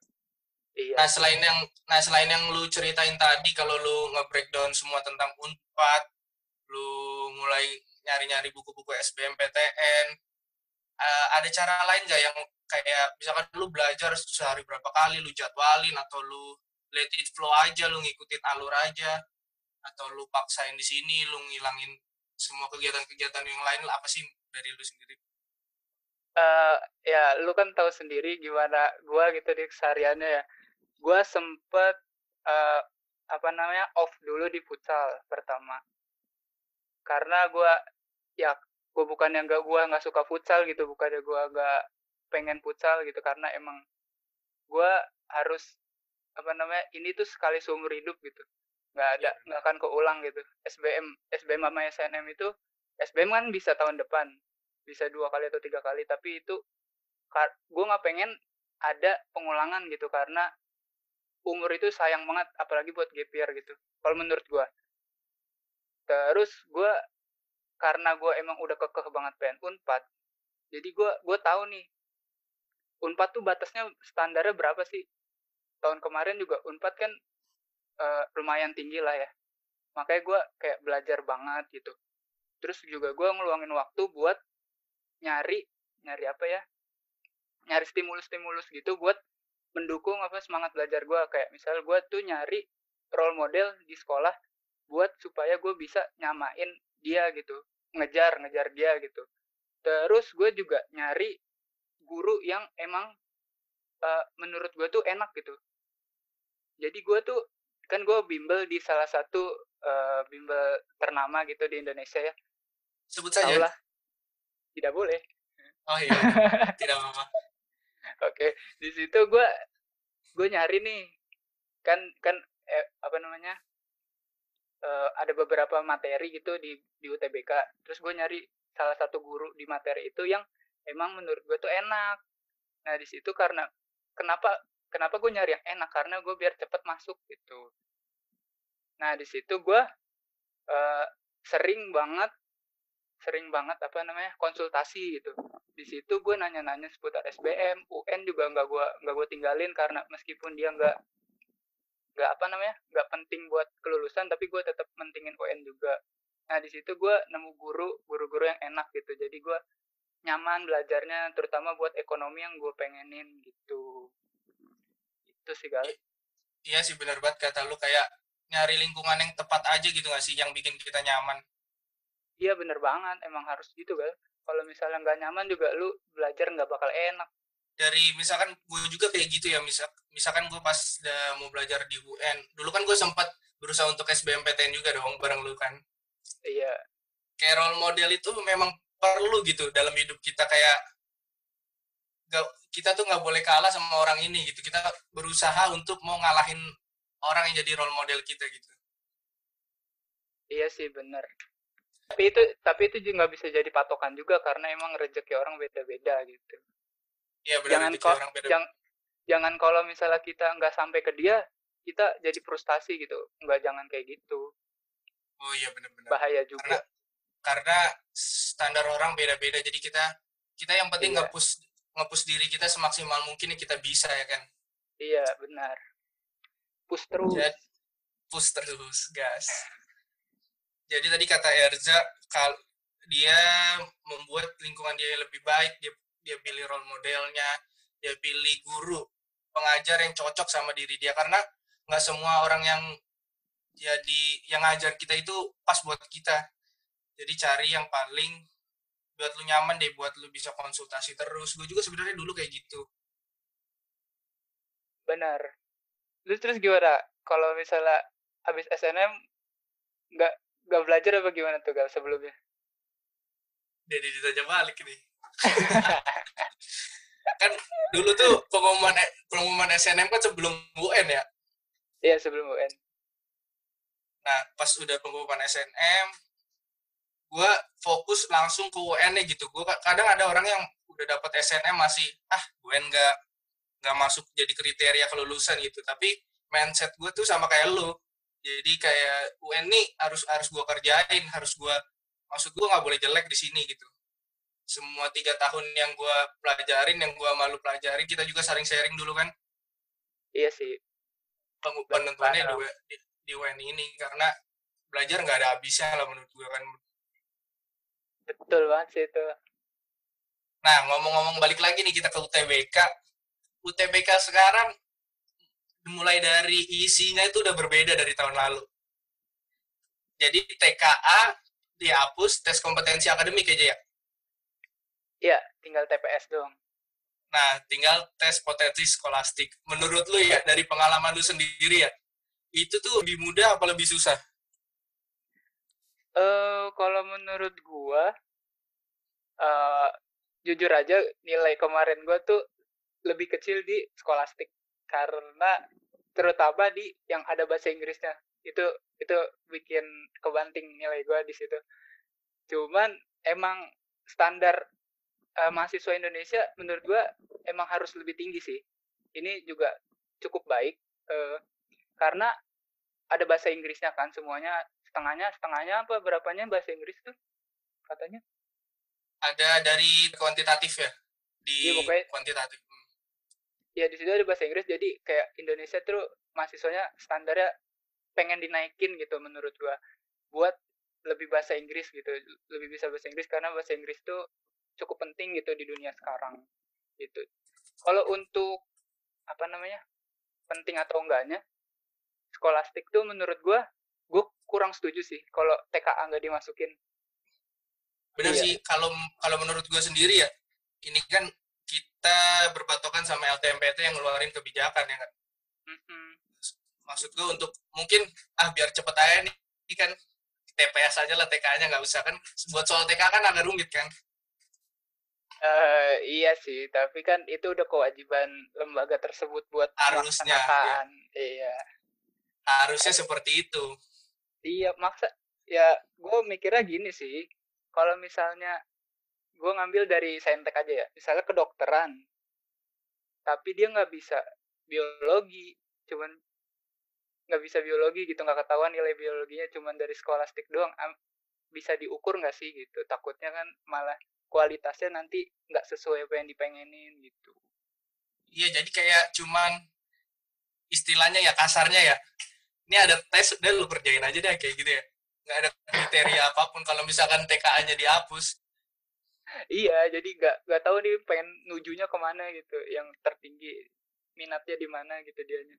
Iya. 0.75 0.95
nah 0.99 1.07
selain 1.07 1.39
yang 1.39 1.59
nah 1.87 2.03
selain 2.03 2.27
yang 2.27 2.51
lu 2.51 2.67
ceritain 2.67 3.15
tadi 3.15 3.55
kalau 3.55 3.79
lu 3.79 4.11
nge-breakdown 4.11 4.75
semua 4.75 4.99
tentang 5.07 5.31
unpad 5.39 6.03
lu 6.67 6.89
mulai 7.31 7.79
nyari-nyari 8.03 8.51
buku-buku 8.51 8.91
SBMPTN 8.91 10.07
eh, 10.99 11.27
ada 11.39 11.47
cara 11.47 11.79
lain 11.87 12.03
gak 12.03 12.19
yang 12.19 12.35
kayak 12.67 13.07
misalkan 13.15 13.47
lu 13.55 13.71
belajar 13.71 14.11
sehari 14.19 14.67
berapa 14.67 14.89
kali 14.91 15.23
lu 15.23 15.31
jadwalin 15.31 15.95
atau 15.95 16.19
lu 16.19 16.59
let 16.91 17.07
it 17.15 17.27
flow 17.31 17.51
aja 17.63 17.87
lu 17.87 18.03
ngikutin 18.03 18.43
alur 18.55 18.73
aja 18.83 19.23
atau 19.85 20.11
lu 20.11 20.27
paksain 20.27 20.75
di 20.75 20.83
sini 20.83 21.23
lu 21.29 21.39
ngilangin 21.39 21.95
semua 22.35 22.67
kegiatan-kegiatan 22.67 23.45
yang 23.47 23.61
lain 23.63 23.81
apa 23.87 24.07
sih 24.11 24.25
dari 24.51 24.75
lu 24.75 24.83
sendiri 24.83 25.15
uh, 26.35 26.77
ya 27.05 27.39
lu 27.45 27.55
kan 27.55 27.71
tahu 27.77 27.87
sendiri 27.93 28.41
gimana 28.41 28.91
gua 29.07 29.31
gitu 29.31 29.55
di 29.55 29.63
kesehariannya 29.69 30.29
ya 30.41 30.43
gua 31.01 31.21
sempet 31.23 31.95
uh, 32.47 32.81
apa 33.25 33.49
namanya 33.51 33.89
off 33.97 34.11
dulu 34.21 34.47
di 34.51 34.61
futsal 34.63 35.09
pertama. 35.29 35.81
Karena 37.05 37.49
gua 37.49 37.73
ya 38.35 38.51
gue 38.95 39.03
bukan 39.03 39.31
yang 39.35 39.43
gak 39.43 39.59
gue 39.67 39.81
nggak 39.91 40.03
suka 40.03 40.23
futsal 40.23 40.63
gitu 40.63 40.87
bukannya 40.87 41.19
gue 41.19 41.41
gak 41.51 41.81
pengen 42.31 42.63
futsal 42.63 43.03
gitu 43.03 43.19
karena 43.19 43.51
emang 43.51 43.83
gue 44.71 44.91
harus 45.35 45.75
apa 46.35 46.51
namanya 46.55 46.83
ini 46.95 47.11
tuh 47.11 47.27
sekali 47.27 47.59
seumur 47.59 47.91
hidup 47.91 48.15
gitu. 48.23 48.43
Nggak 48.95 49.09
ada 49.19 49.31
iya. 49.35 49.43
nggak 49.51 49.59
akan 49.63 49.75
keulang 49.83 50.17
gitu. 50.23 50.41
SBM 50.67 51.05
SBM 51.31 51.61
sama 51.67 51.79
SNM 51.91 52.25
itu 52.31 52.47
SBM 52.99 53.29
kan 53.31 53.45
bisa 53.51 53.71
tahun 53.75 53.99
depan 53.99 54.27
bisa 54.87 55.09
dua 55.11 55.27
kali 55.33 55.49
atau 55.51 55.59
tiga 55.59 55.83
kali 55.83 56.07
tapi 56.07 56.39
itu 56.39 56.55
gue 57.67 57.83
nggak 57.83 58.03
pengen 58.05 58.31
ada 58.79 59.19
pengulangan 59.35 59.91
gitu 59.91 60.07
karena 60.07 60.47
umur 61.45 61.69
itu 61.71 61.87
sayang 61.93 62.25
banget 62.25 62.49
apalagi 62.57 62.89
buat 62.91 63.09
year 63.13 63.49
gitu 63.53 63.73
kalau 64.01 64.15
menurut 64.17 64.43
gue 64.45 64.65
terus 66.05 66.51
gue 66.69 66.91
karena 67.81 68.17
gue 68.17 68.31
emang 68.41 68.57
udah 68.61 68.77
kekeh 68.77 69.07
banget 69.13 69.33
pengen 69.37 69.57
unpad 69.61 70.01
jadi 70.73 70.89
gue 70.91 71.11
gue 71.23 71.37
tahu 71.39 71.61
nih 71.69 71.85
unpad 73.03 73.29
tuh 73.35 73.43
batasnya 73.43 73.85
standarnya 74.01 74.55
berapa 74.55 74.81
sih? 74.87 75.03
Tahun 75.83 75.99
kemarin 76.01 76.39
juga 76.41 76.57
unpad 76.65 76.93
kan 76.97 77.11
uh, 78.01 78.23
lumayan 78.39 78.73
tinggi 78.73 78.99
lah 78.99 79.15
ya 79.15 79.29
makanya 79.95 80.21
gue 80.27 80.39
kayak 80.59 80.77
belajar 80.83 81.19
banget 81.23 81.65
gitu. 81.71 81.93
Terus 82.59 82.83
juga 82.83 83.15
gue 83.15 83.27
ngeluangin 83.31 83.71
waktu 83.71 84.11
buat 84.11 84.35
nyari 85.23 85.63
nyari 86.03 86.25
apa 86.27 86.45
ya? 86.51 86.61
Nyari 87.71 87.85
stimulus-stimulus 87.87 88.67
gitu 88.75 88.99
buat 88.99 89.15
mendukung 89.75 90.15
apa 90.23 90.39
semangat 90.39 90.71
belajar 90.71 91.03
gue 91.03 91.21
kayak 91.27 91.51
misal 91.51 91.75
gue 91.83 91.97
tuh 92.07 92.23
nyari 92.23 92.63
role 93.11 93.35
model 93.35 93.75
di 93.83 93.93
sekolah 93.93 94.31
buat 94.87 95.11
supaya 95.19 95.59
gue 95.59 95.75
bisa 95.75 95.99
nyamain 96.23 96.71
dia 97.03 97.27
gitu 97.35 97.53
ngejar 97.91 98.39
ngejar 98.39 98.71
dia 98.71 98.95
gitu. 99.03 99.23
Terus 99.83 100.31
gue 100.31 100.49
juga 100.55 100.79
nyari 100.95 101.35
guru 102.07 102.39
yang 102.41 102.63
emang 102.79 103.11
uh, 104.01 104.23
menurut 104.39 104.71
gue 104.71 104.87
tuh 104.87 105.03
enak 105.03 105.35
gitu. 105.35 105.53
Jadi 106.79 106.99
gue 107.03 107.19
tuh 107.27 107.39
kan 107.85 108.01
gue 108.01 108.19
bimbel 108.25 108.65
di 108.65 108.79
salah 108.79 109.05
satu 109.05 109.43
uh, 109.83 110.21
bimbel 110.31 110.81
ternama 110.97 111.43
gitu 111.45 111.67
di 111.67 111.83
Indonesia 111.83 112.23
ya. 112.23 112.33
Sebut 113.11 113.31
saja. 113.31 113.51
Taulah. 113.51 113.75
tidak 114.75 114.91
boleh. 114.91 115.19
Oh 115.87 115.99
iya. 116.03 116.11
Tidak 116.75 116.95
apa-apa 116.99 117.44
oke 118.27 118.47
di 118.81 118.89
situ 118.93 119.19
gue 119.29 119.47
gue 120.35 120.47
nyari 120.51 120.83
nih 120.83 121.01
kan 121.85 121.99
kan 122.19 122.35
eh, 122.65 122.85
apa 123.01 123.17
namanya 123.21 123.53
uh, 124.83 125.09
ada 125.21 125.31
beberapa 125.37 125.79
materi 125.85 126.33
gitu 126.33 126.57
di 126.57 126.75
di 126.99 127.07
UTBK 127.07 127.51
terus 127.85 128.01
gue 128.01 128.13
nyari 128.13 128.39
salah 128.75 128.97
satu 128.99 129.23
guru 129.23 129.55
di 129.55 129.63
materi 129.63 130.11
itu 130.11 130.27
yang 130.27 130.43
emang 130.85 131.17
menurut 131.17 131.41
gue 131.47 131.57
tuh 131.57 131.71
enak. 131.71 132.17
Nah 132.85 132.95
di 132.99 133.07
situ 133.07 133.31
karena 133.31 133.65
kenapa 134.13 134.51
kenapa 134.91 135.17
gue 135.17 135.31
nyari 135.31 135.55
yang 135.57 135.65
enak? 135.79 135.89
Karena 135.89 136.21
gue 136.21 136.35
biar 136.37 136.53
cepet 136.59 136.81
masuk 136.83 137.17
gitu. 137.31 137.73
Nah 139.01 139.15
di 139.15 139.25
situ 139.25 139.63
gue 139.63 139.81
uh, 140.69 141.05
sering 141.41 141.89
banget 141.95 142.29
sering 143.25 143.49
banget 143.49 143.81
apa 143.81 144.05
namanya 144.05 144.31
konsultasi 144.37 145.17
gitu. 145.17 145.33
Di 145.73 145.81
situ 145.81 146.21
gue 146.21 146.35
nanya-nanya 146.37 146.85
seputar 146.93 147.25
SBM 147.25 147.89
UN 147.89 148.21
juga 148.23 148.45
nggak 148.53 148.65
gue 148.69 148.85
nggak 149.01 149.15
gue 149.17 149.27
tinggalin 149.33 149.71
karena 149.73 150.05
meskipun 150.13 150.53
dia 150.53 150.69
nggak 150.69 150.95
nggak 152.15 152.29
apa 152.31 152.45
namanya 152.47 152.75
nggak 152.93 153.07
penting 153.11 153.49
buat 153.49 153.67
kelulusan 153.83 154.29
tapi 154.29 154.45
gue 154.47 154.61
tetap 154.61 154.85
mentingin 155.01 155.33
UN 155.35 155.65
juga. 155.65 155.97
Nah 156.53 156.61
di 156.61 156.69
situ 156.69 156.93
gue 156.93 157.15
nemu 157.33 157.57
guru 157.57 158.05
guru-guru 158.05 158.45
yang 158.45 158.61
enak 158.61 158.93
gitu. 158.93 159.17
Jadi 159.17 159.41
gue 159.41 159.57
nyaman 160.29 160.69
belajarnya 160.69 161.33
terutama 161.33 161.73
buat 161.73 161.97
ekonomi 161.97 162.45
yang 162.45 162.55
gue 162.61 162.71
pengenin 162.77 163.41
gitu. 163.41 164.13
Itu 165.25 165.53
sih 165.57 165.73
gal. 165.73 165.89
Iya 166.65 166.85
sih 166.85 166.93
benar 166.95 167.17
banget 167.17 167.49
kata 167.49 167.65
lu. 167.65 167.75
Kayak 167.75 168.09
nyari 168.53 168.77
lingkungan 168.77 169.17
yang 169.17 169.33
tepat 169.33 169.61
aja 169.73 169.87
gitu 169.89 170.05
gak 170.05 170.21
sih 170.21 170.37
yang 170.37 170.53
bikin 170.53 170.77
kita 170.77 171.01
nyaman 171.01 171.41
iya 172.39 172.53
bener 172.55 172.79
banget 172.83 173.17
emang 173.27 173.43
harus 173.47 173.71
gitu 173.75 173.95
gal 173.95 174.11
kalau 174.45 174.61
misalnya 174.69 175.01
nggak 175.01 175.17
nyaman 175.25 175.45
juga 175.49 175.73
lu 175.73 175.89
belajar 176.13 176.47
nggak 176.53 176.69
bakal 176.69 176.87
enak. 176.87 177.29
Dari 177.75 178.15
misalkan 178.15 178.55
gue 178.55 178.81
juga 178.87 179.11
kayak 179.11 179.27
gitu 179.27 179.51
ya 179.51 179.59
misal 179.59 179.89
misalkan 180.13 180.47
gue 180.47 180.61
pas 180.63 180.77
udah 181.01 181.21
mau 181.41 181.49
belajar 181.51 181.83
di 181.91 181.99
UN 181.99 182.37
dulu 182.55 182.71
kan 182.71 182.85
gue 182.87 182.95
sempat 182.95 183.27
berusaha 183.59 183.89
untuk 183.89 184.07
SBMPTN 184.07 184.71
juga 184.71 184.95
dong 184.95 185.17
bareng 185.19 185.43
lu 185.43 185.57
kan. 185.57 185.75
Iya. 186.45 186.71
Kayak 187.35 187.55
role 187.59 187.77
model 187.81 188.09
itu 188.15 188.29
memang 188.45 188.71
perlu 188.95 189.43
gitu 189.43 189.67
dalam 189.75 189.91
hidup 189.91 190.15
kita 190.23 190.47
kayak 190.47 190.77
gak, 192.31 192.45
kita 192.71 192.95
tuh 192.95 193.03
nggak 193.03 193.19
boleh 193.19 193.43
kalah 193.43 193.67
sama 193.73 193.99
orang 193.99 194.23
ini 194.23 194.45
gitu. 194.47 194.63
Kita 194.63 194.79
berusaha 195.11 195.73
untuk 195.75 195.99
mau 196.05 196.15
ngalahin 196.15 196.61
orang 197.27 197.51
yang 197.51 197.65
jadi 197.65 197.75
role 197.75 197.91
model 197.97 198.21
kita 198.23 198.45
gitu. 198.47 198.69
Iya 200.53 200.69
sih 200.69 200.87
bener 200.93 201.25
tapi 202.05 202.29
itu 202.29 202.41
tapi 202.61 202.81
itu 202.93 202.97
juga 203.01 203.25
nggak 203.25 203.31
bisa 203.33 203.45
jadi 203.49 203.69
patokan 203.73 204.13
juga 204.13 204.37
karena 204.45 204.69
emang 204.73 204.93
rezeki 204.97 205.33
orang 205.35 205.57
beda-beda 205.57 206.21
gitu 206.29 206.57
Iya 207.45 207.57
benar. 207.61 207.71
Jangan 207.77 207.91
kok 208.01 208.17
jangan 208.49 208.69
jangan 209.29 209.53
kalau 209.61 209.81
misalnya 209.85 210.19
kita 210.21 210.45
nggak 210.57 210.73
sampai 210.73 210.99
ke 211.05 211.13
dia, 211.13 211.37
kita 211.85 212.17
jadi 212.25 212.39
frustasi 212.41 212.97
gitu. 212.97 213.17
Nggak 213.45 213.61
jangan 213.61 213.85
kayak 213.85 214.17
gitu. 214.17 214.51
Oh 215.37 215.53
iya 215.61 215.69
benar-benar. 215.71 216.09
Bahaya 216.09 216.41
juga. 216.49 216.65
Karena, 216.65 216.79
karena 217.45 217.79
standar 218.17 218.85
orang 218.89 219.13
beda-beda. 219.13 219.61
Jadi 219.61 219.77
kita 219.77 220.03
kita 220.57 220.73
yang 220.73 220.89
penting 220.89 221.13
iya. 221.13 221.21
ngepus 221.21 221.61
ngepus 221.95 222.21
diri 222.27 222.49
kita 222.49 222.65
semaksimal 222.67 223.23
mungkin 223.29 223.53
yang 223.53 223.61
kita 223.61 223.77
bisa 223.77 224.09
ya 224.09 224.25
kan. 224.25 224.41
Iya 224.97 225.25
benar. 225.37 225.77
Push 226.89 227.05
terus. 227.09 227.29
Jadi, 227.33 227.61
push 228.29 228.49
terus, 228.57 228.99
gas. 229.13 229.45
Jadi 230.85 231.07
tadi 231.09 231.25
kata 231.25 231.49
Erza, 231.69 231.97
kal 232.29 232.53
dia 233.09 233.37
membuat 234.05 234.53
lingkungan 234.61 234.93
dia 234.97 235.17
lebih 235.17 235.41
baik, 235.41 235.77
dia 235.81 235.93
dia 236.25 236.37
pilih 236.41 236.65
role 236.65 236.85
modelnya 236.89 237.49
dia 238.01 238.13
pilih 238.21 238.55
guru 238.65 239.01
pengajar 239.49 239.97
yang 240.05 240.13
cocok 240.13 240.45
sama 240.45 240.69
diri 240.77 240.93
dia. 241.01 241.17
Karena 241.17 241.41
nggak 241.89 242.03
semua 242.03 242.45
orang 242.45 242.61
yang 242.61 242.81
jadi 243.73 244.21
yang 244.49 244.61
ngajar 244.61 244.93
kita 244.93 245.17
itu 245.17 245.33
pas 245.65 245.81
buat 245.81 245.97
kita. 246.05 246.53
Jadi 247.15 247.33
cari 247.33 247.67
yang 247.73 247.89
paling 247.89 248.45
buat 249.15 249.31
lu 249.39 249.43
nyaman 249.47 249.79
deh 249.79 249.95
buat 249.95 250.11
lu 250.19 250.27
bisa 250.29 250.51
konsultasi 250.53 251.15
terus. 251.15 251.55
Gue 251.55 251.65
juga 251.65 251.81
sebenarnya 251.81 252.13
dulu 252.13 252.35
kayak 252.35 252.51
gitu. 252.51 252.83
Benar. 255.07 255.39
Lu 256.27 256.35
terus 256.37 256.59
gimana? 256.59 256.99
Kalau 257.25 257.55
misalnya 257.57 258.05
habis 258.45 258.67
SNM 258.69 259.11
nggak 260.13 260.33
nggak 260.65 260.83
belajar 260.85 261.11
apa 261.21 261.29
gimana 261.31 261.57
tuh 261.61 261.73
gal 261.73 261.89
sebelumnya? 261.89 262.33
Jadi 263.85 264.07
ditanya 264.09 264.43
balik 264.49 264.77
nih 264.81 264.99
kan 267.41 267.51
dulu 267.91 268.15
tuh 268.15 268.39
pengumuman 268.47 268.95
pengumuman 269.27 269.69
SNM 269.75 270.07
kan 270.09 270.21
sebelum 270.23 270.53
UN 270.79 271.07
ya? 271.11 271.23
Iya 272.01 272.17
sebelum 272.17 272.49
UN 272.49 272.71
nah 274.25 274.41
pas 274.57 274.73
udah 274.81 274.97
pengumuman 275.05 275.37
SNM 275.45 276.07
gue 277.35 277.51
fokus 277.83 278.31
langsung 278.31 278.71
ke 278.71 278.79
UN 278.79 279.19
gitu. 279.27 279.51
Gue 279.51 279.63
kadang 279.83 280.07
ada 280.07 280.23
orang 280.29 280.45
yang 280.45 280.61
udah 280.87 281.05
dapat 281.17 281.43
SNM 281.43 281.75
masih 281.75 282.07
ah 282.31 282.43
UN 282.63 282.87
gak 282.87 283.15
nggak 283.83 283.95
masuk 283.99 284.25
jadi 284.33 284.53
kriteria 284.55 285.05
kelulusan 285.11 285.59
gitu. 285.59 285.83
Tapi 285.83 286.15
mindset 286.49 286.95
gue 286.95 287.11
tuh 287.11 287.27
sama 287.27 287.51
kayak 287.51 287.75
lu 287.75 287.91
jadi 288.45 288.73
kayak 288.77 289.41
UN 289.41 289.65
nih 289.73 289.85
harus 290.05 290.21
harus 290.29 290.53
gue 290.53 290.61
kerjain 290.61 291.23
harus 291.33 291.57
gue 291.57 291.75
maksud 292.29 292.53
gue 292.53 292.65
nggak 292.69 292.83
boleh 292.85 293.01
jelek 293.01 293.25
di 293.25 293.37
sini 293.37 293.65
gitu. 293.65 293.85
Semua 294.69 295.09
tiga 295.09 295.33
tahun 295.41 295.65
yang 295.73 295.97
gue 295.97 296.17
pelajarin 296.45 297.01
yang 297.01 297.09
gue 297.17 297.31
malu 297.41 297.57
pelajarin 297.57 298.05
kita 298.05 298.21
juga 298.21 298.45
saling 298.45 298.61
sharing 298.61 298.93
dulu 298.93 299.17
kan. 299.17 299.33
Iya 300.29 300.53
sih. 300.53 300.77
Penentuannya 301.65 302.45
di, 302.45 302.55
di, 302.93 302.95
di 303.25 303.33
UN 303.33 303.57
ini 303.57 303.97
karena 303.97 304.29
belajar 304.93 305.25
nggak 305.25 305.37
ada 305.41 305.47
habisnya 305.57 305.97
lah 305.97 306.05
menurut 306.05 306.29
gue 306.29 306.45
kan. 306.45 306.63
Betul 308.29 308.63
banget 308.69 308.87
sih 308.93 309.03
itu. 309.09 309.25
Nah 310.61 310.77
ngomong-ngomong 310.93 311.41
balik 311.41 311.57
lagi 311.57 311.81
nih 311.81 311.93
kita 311.93 312.13
ke 312.13 312.21
UTBK 312.21 312.77
UTBK 313.65 314.09
sekarang 314.21 314.69
mulai 315.89 316.17
dari 316.17 316.65
isinya 316.85 317.21
itu 317.25 317.41
udah 317.45 317.53
berbeda 317.53 317.93
dari 317.93 318.13
tahun 318.17 318.33
lalu 318.33 318.61
jadi 320.15 320.39
TKA 320.57 321.21
dihapus 321.75 322.41
tes 322.41 322.57
kompetensi 322.63 323.11
akademik 323.11 323.45
aja 323.51 323.75
ya 323.75 323.77
Iya, 325.23 325.39
tinggal 325.63 325.89
TPS 325.89 326.29
doang. 326.29 326.53
Nah, 327.33 327.51
tinggal 327.65 328.05
tes 328.21 328.39
potensi 328.45 328.85
skolastik. 328.85 329.57
Menurut 329.65 330.05
lu 330.07 330.21
ya, 330.21 330.37
dari 330.45 330.63
pengalaman 330.69 331.17
lu 331.17 331.23
sendiri 331.25 331.81
ya, 331.81 331.91
itu 332.53 332.77
tuh 332.79 333.01
lebih 333.03 333.19
mudah 333.19 333.57
apa 333.57 333.65
lebih 333.67 333.89
susah? 333.89 334.15
Eh, 336.15 336.21
uh, 336.21 336.71
kalau 336.77 337.03
menurut 337.03 337.55
gua, 337.65 338.13
uh, 339.41 339.89
jujur 340.47 340.71
aja 340.71 340.95
nilai 341.25 341.59
kemarin 341.59 342.05
gua 342.07 342.21
tuh 342.23 342.39
lebih 343.03 343.27
kecil 343.35 343.65
di 343.67 343.83
skolastik 343.99 344.47
karena 344.85 345.51
terutama 346.15 346.71
di 346.71 346.95
yang 347.11 347.21
ada 347.27 347.43
bahasa 347.43 347.69
Inggrisnya 347.69 348.15
itu 348.45 348.63
itu 349.01 349.17
bikin 349.51 349.83
kebanting 350.21 350.77
nilai 350.79 351.03
gua 351.03 351.25
di 351.25 351.33
situ. 351.33 351.57
Cuman 352.47 352.93
emang 353.25 353.67
standar 354.05 354.55
uh, 355.41 355.51
mahasiswa 355.51 355.97
Indonesia 355.97 356.41
menurut 356.61 356.83
gua 356.85 357.03
emang 357.49 357.67
harus 357.67 357.91
lebih 357.97 358.15
tinggi 358.15 358.39
sih. 358.39 358.59
Ini 359.15 359.43
juga 359.43 359.73
cukup 360.21 360.45
baik 360.47 360.77
uh, 361.09 361.37
karena 361.97 362.31
ada 363.09 363.23
bahasa 363.27 363.49
Inggrisnya 363.53 363.93
kan 363.93 364.09
semuanya 364.13 364.65
setengahnya 364.89 365.27
setengahnya 365.35 365.75
apa 365.85 365.99
berapanya 366.01 366.47
bahasa 366.47 366.71
Inggris 366.71 366.95
tuh 367.03 367.13
katanya? 367.85 368.21
Ada 369.21 369.65
dari 369.65 370.09
kuantitatif 370.13 370.79
ya 370.79 370.91
di 371.45 371.69
ya, 371.69 371.71
pokoknya, 371.77 372.03
kuantitatif. 372.09 372.59
Ya 373.75 373.91
di 373.91 373.95
situ 373.99 374.07
ada 374.07 374.23
bahasa 374.23 374.47
Inggris 374.47 374.65
jadi 374.65 374.87
kayak 375.03 375.35
Indonesia 375.35 375.79
tuh 375.83 375.99
mahasiswanya 376.31 376.83
standarnya 376.95 377.51
pengen 378.15 378.39
dinaikin 378.39 378.95
gitu 378.95 379.19
menurut 379.19 379.51
gua. 379.59 379.75
Buat 380.31 380.55
lebih 381.05 381.29
bahasa 381.29 381.53
Inggris 381.53 381.91
gitu 381.93 382.09
lebih 382.49 382.71
bisa 382.73 382.89
bahasa 382.89 383.11
Inggris 383.11 383.29
karena 383.29 383.53
bahasa 383.53 383.77
Inggris 383.77 384.01
tuh 384.01 384.25
cukup 384.79 385.05
penting 385.07 385.37
gitu 385.37 385.53
di 385.53 385.67
dunia 385.67 385.93
sekarang 385.93 386.41
gitu. 386.97 387.21
Kalau 387.83 388.09
untuk 388.11 388.63
apa 389.29 389.45
namanya 389.51 389.81
penting 390.49 390.77
atau 390.77 391.01
enggaknya 391.01 391.41
skolastik 392.33 392.85
tuh 392.93 393.05
menurut 393.05 393.37
gue 393.41 393.59
gue 394.11 394.23
kurang 394.45 394.73
setuju 394.73 395.01
sih 395.01 395.21
kalau 395.33 395.53
TKA 395.73 396.09
nggak 396.09 396.23
dimasukin. 396.23 396.71
Benar 398.15 398.33
iya. 398.33 398.41
sih 398.41 398.53
kalau 398.63 398.89
kalau 399.19 399.37
menurut 399.41 399.65
gue 399.67 399.81
sendiri 399.81 400.23
ya 400.23 400.29
ini 400.85 401.01
kan 401.09 401.25
kita 402.05 402.53
berpatokan 402.53 403.01
sama 403.01 403.25
LTMPT 403.33 403.81
yang 403.81 403.97
ngeluarin 403.97 404.29
kebijakan 404.29 404.85
ya 404.85 404.93
kan 405.01 405.09
mm 405.65 405.79
-hmm. 405.81 406.07
maksud 406.85 407.09
gue 407.09 407.27
untuk 407.33 407.49
mungkin 407.73 408.05
ah 408.37 408.53
biar 408.53 408.69
cepet 408.69 408.93
aja 408.93 409.25
nih 409.25 409.33
ini 409.33 409.73
kan 409.73 409.89
TPS 410.53 411.01
aja 411.01 411.17
lah 411.17 411.25
TK-nya 411.25 411.65
nggak 411.65 411.81
usah 411.81 412.05
kan 412.05 412.13
buat 412.53 412.61
soal 412.69 412.85
TK 412.85 413.01
kan 413.09 413.25
agak 413.25 413.49
rumit 413.49 413.73
kan 413.73 413.89
Uh, 415.35 415.99
iya 416.01 416.31
sih, 416.41 416.71
tapi 416.71 417.03
kan 417.03 417.21
itu 417.27 417.51
udah 417.51 417.67
kewajiban 417.67 418.25
lembaga 418.55 418.97
tersebut 418.97 419.43
buat 419.51 419.67
harusnya. 419.77 420.31
Ya. 420.31 420.81
Iya. 421.11 421.55
Harusnya 422.47 422.95
seperti 422.95 423.43
itu. 423.45 423.65
Iya, 424.41 424.73
maksa 424.79 425.11
ya 425.45 425.75
gue 426.01 426.19
mikirnya 426.25 426.63
gini 426.65 426.89
sih. 426.89 427.27
Kalau 427.75 427.99
misalnya 427.99 428.57
gue 429.35 429.51
ngambil 429.51 429.83
dari 429.85 430.17
saintek 430.17 430.55
aja 430.55 430.73
ya, 430.83 430.87
misalnya 430.95 431.23
kedokteran, 431.27 431.91
tapi 433.21 433.49
dia 433.53 433.67
nggak 433.69 433.91
bisa 433.91 434.17
biologi, 434.65 435.55
cuman 435.85 436.11
nggak 437.25 437.41
bisa 437.41 437.59
biologi 437.59 438.05
gitu, 438.07 438.21
nggak 438.21 438.45
ketahuan 438.45 438.71
nilai 438.71 438.93
biologinya 438.95 439.47
cuman 439.51 439.75
dari 439.75 439.93
skolastik 439.97 440.47
doang, 440.53 440.71
bisa 441.51 441.75
diukur 441.79 442.15
nggak 442.19 442.35
sih 442.35 442.51
gitu? 442.51 442.83
Takutnya 442.87 443.31
kan 443.31 443.47
malah 443.67 443.95
kualitasnya 444.29 444.91
nanti 444.91 445.23
nggak 445.47 445.65
sesuai 445.67 446.05
apa 446.05 446.13
yang 446.19 446.27
dipengenin 446.27 446.99
gitu. 446.99 447.31
Iya 448.35 448.59
jadi 448.59 448.69
kayak 448.69 449.03
cuman 449.15 449.51
istilahnya 450.67 451.23
ya 451.23 451.31
kasarnya 451.37 451.81
ya 451.93 451.95
ini 452.67 452.75
ada 452.75 452.97
tes 453.13 453.37
udah 453.39 453.51
lu 453.55 453.69
kerjain 453.69 454.03
aja 454.03 454.17
deh 454.19 454.35
kayak 454.35 454.55
gitu 454.59 454.71
ya. 454.71 454.83
Nggak 455.25 455.37
ada 455.41 455.49
kriteria 455.71 456.21
apa 456.33 456.43
pun 456.53 456.61
kalau 456.67 456.83
misalkan 456.85 457.23
TKA-nya 457.25 457.73
dihapus 457.73 458.44
iya 459.51 459.89
jadi 459.91 460.05
nggak 460.05 460.35
nggak 460.47 460.61
tahu 460.63 460.77
nih 460.81 460.95
pengen 461.03 461.27
nujunya 461.51 461.85
ke 461.87 461.97
mana 461.99 462.23
gitu 462.31 462.57
yang 462.71 462.87
tertinggi 463.03 463.67
minatnya 464.15 464.55
di 464.55 464.67
mana 464.67 464.99
gitu 465.03 465.19
dianya. 465.23 465.55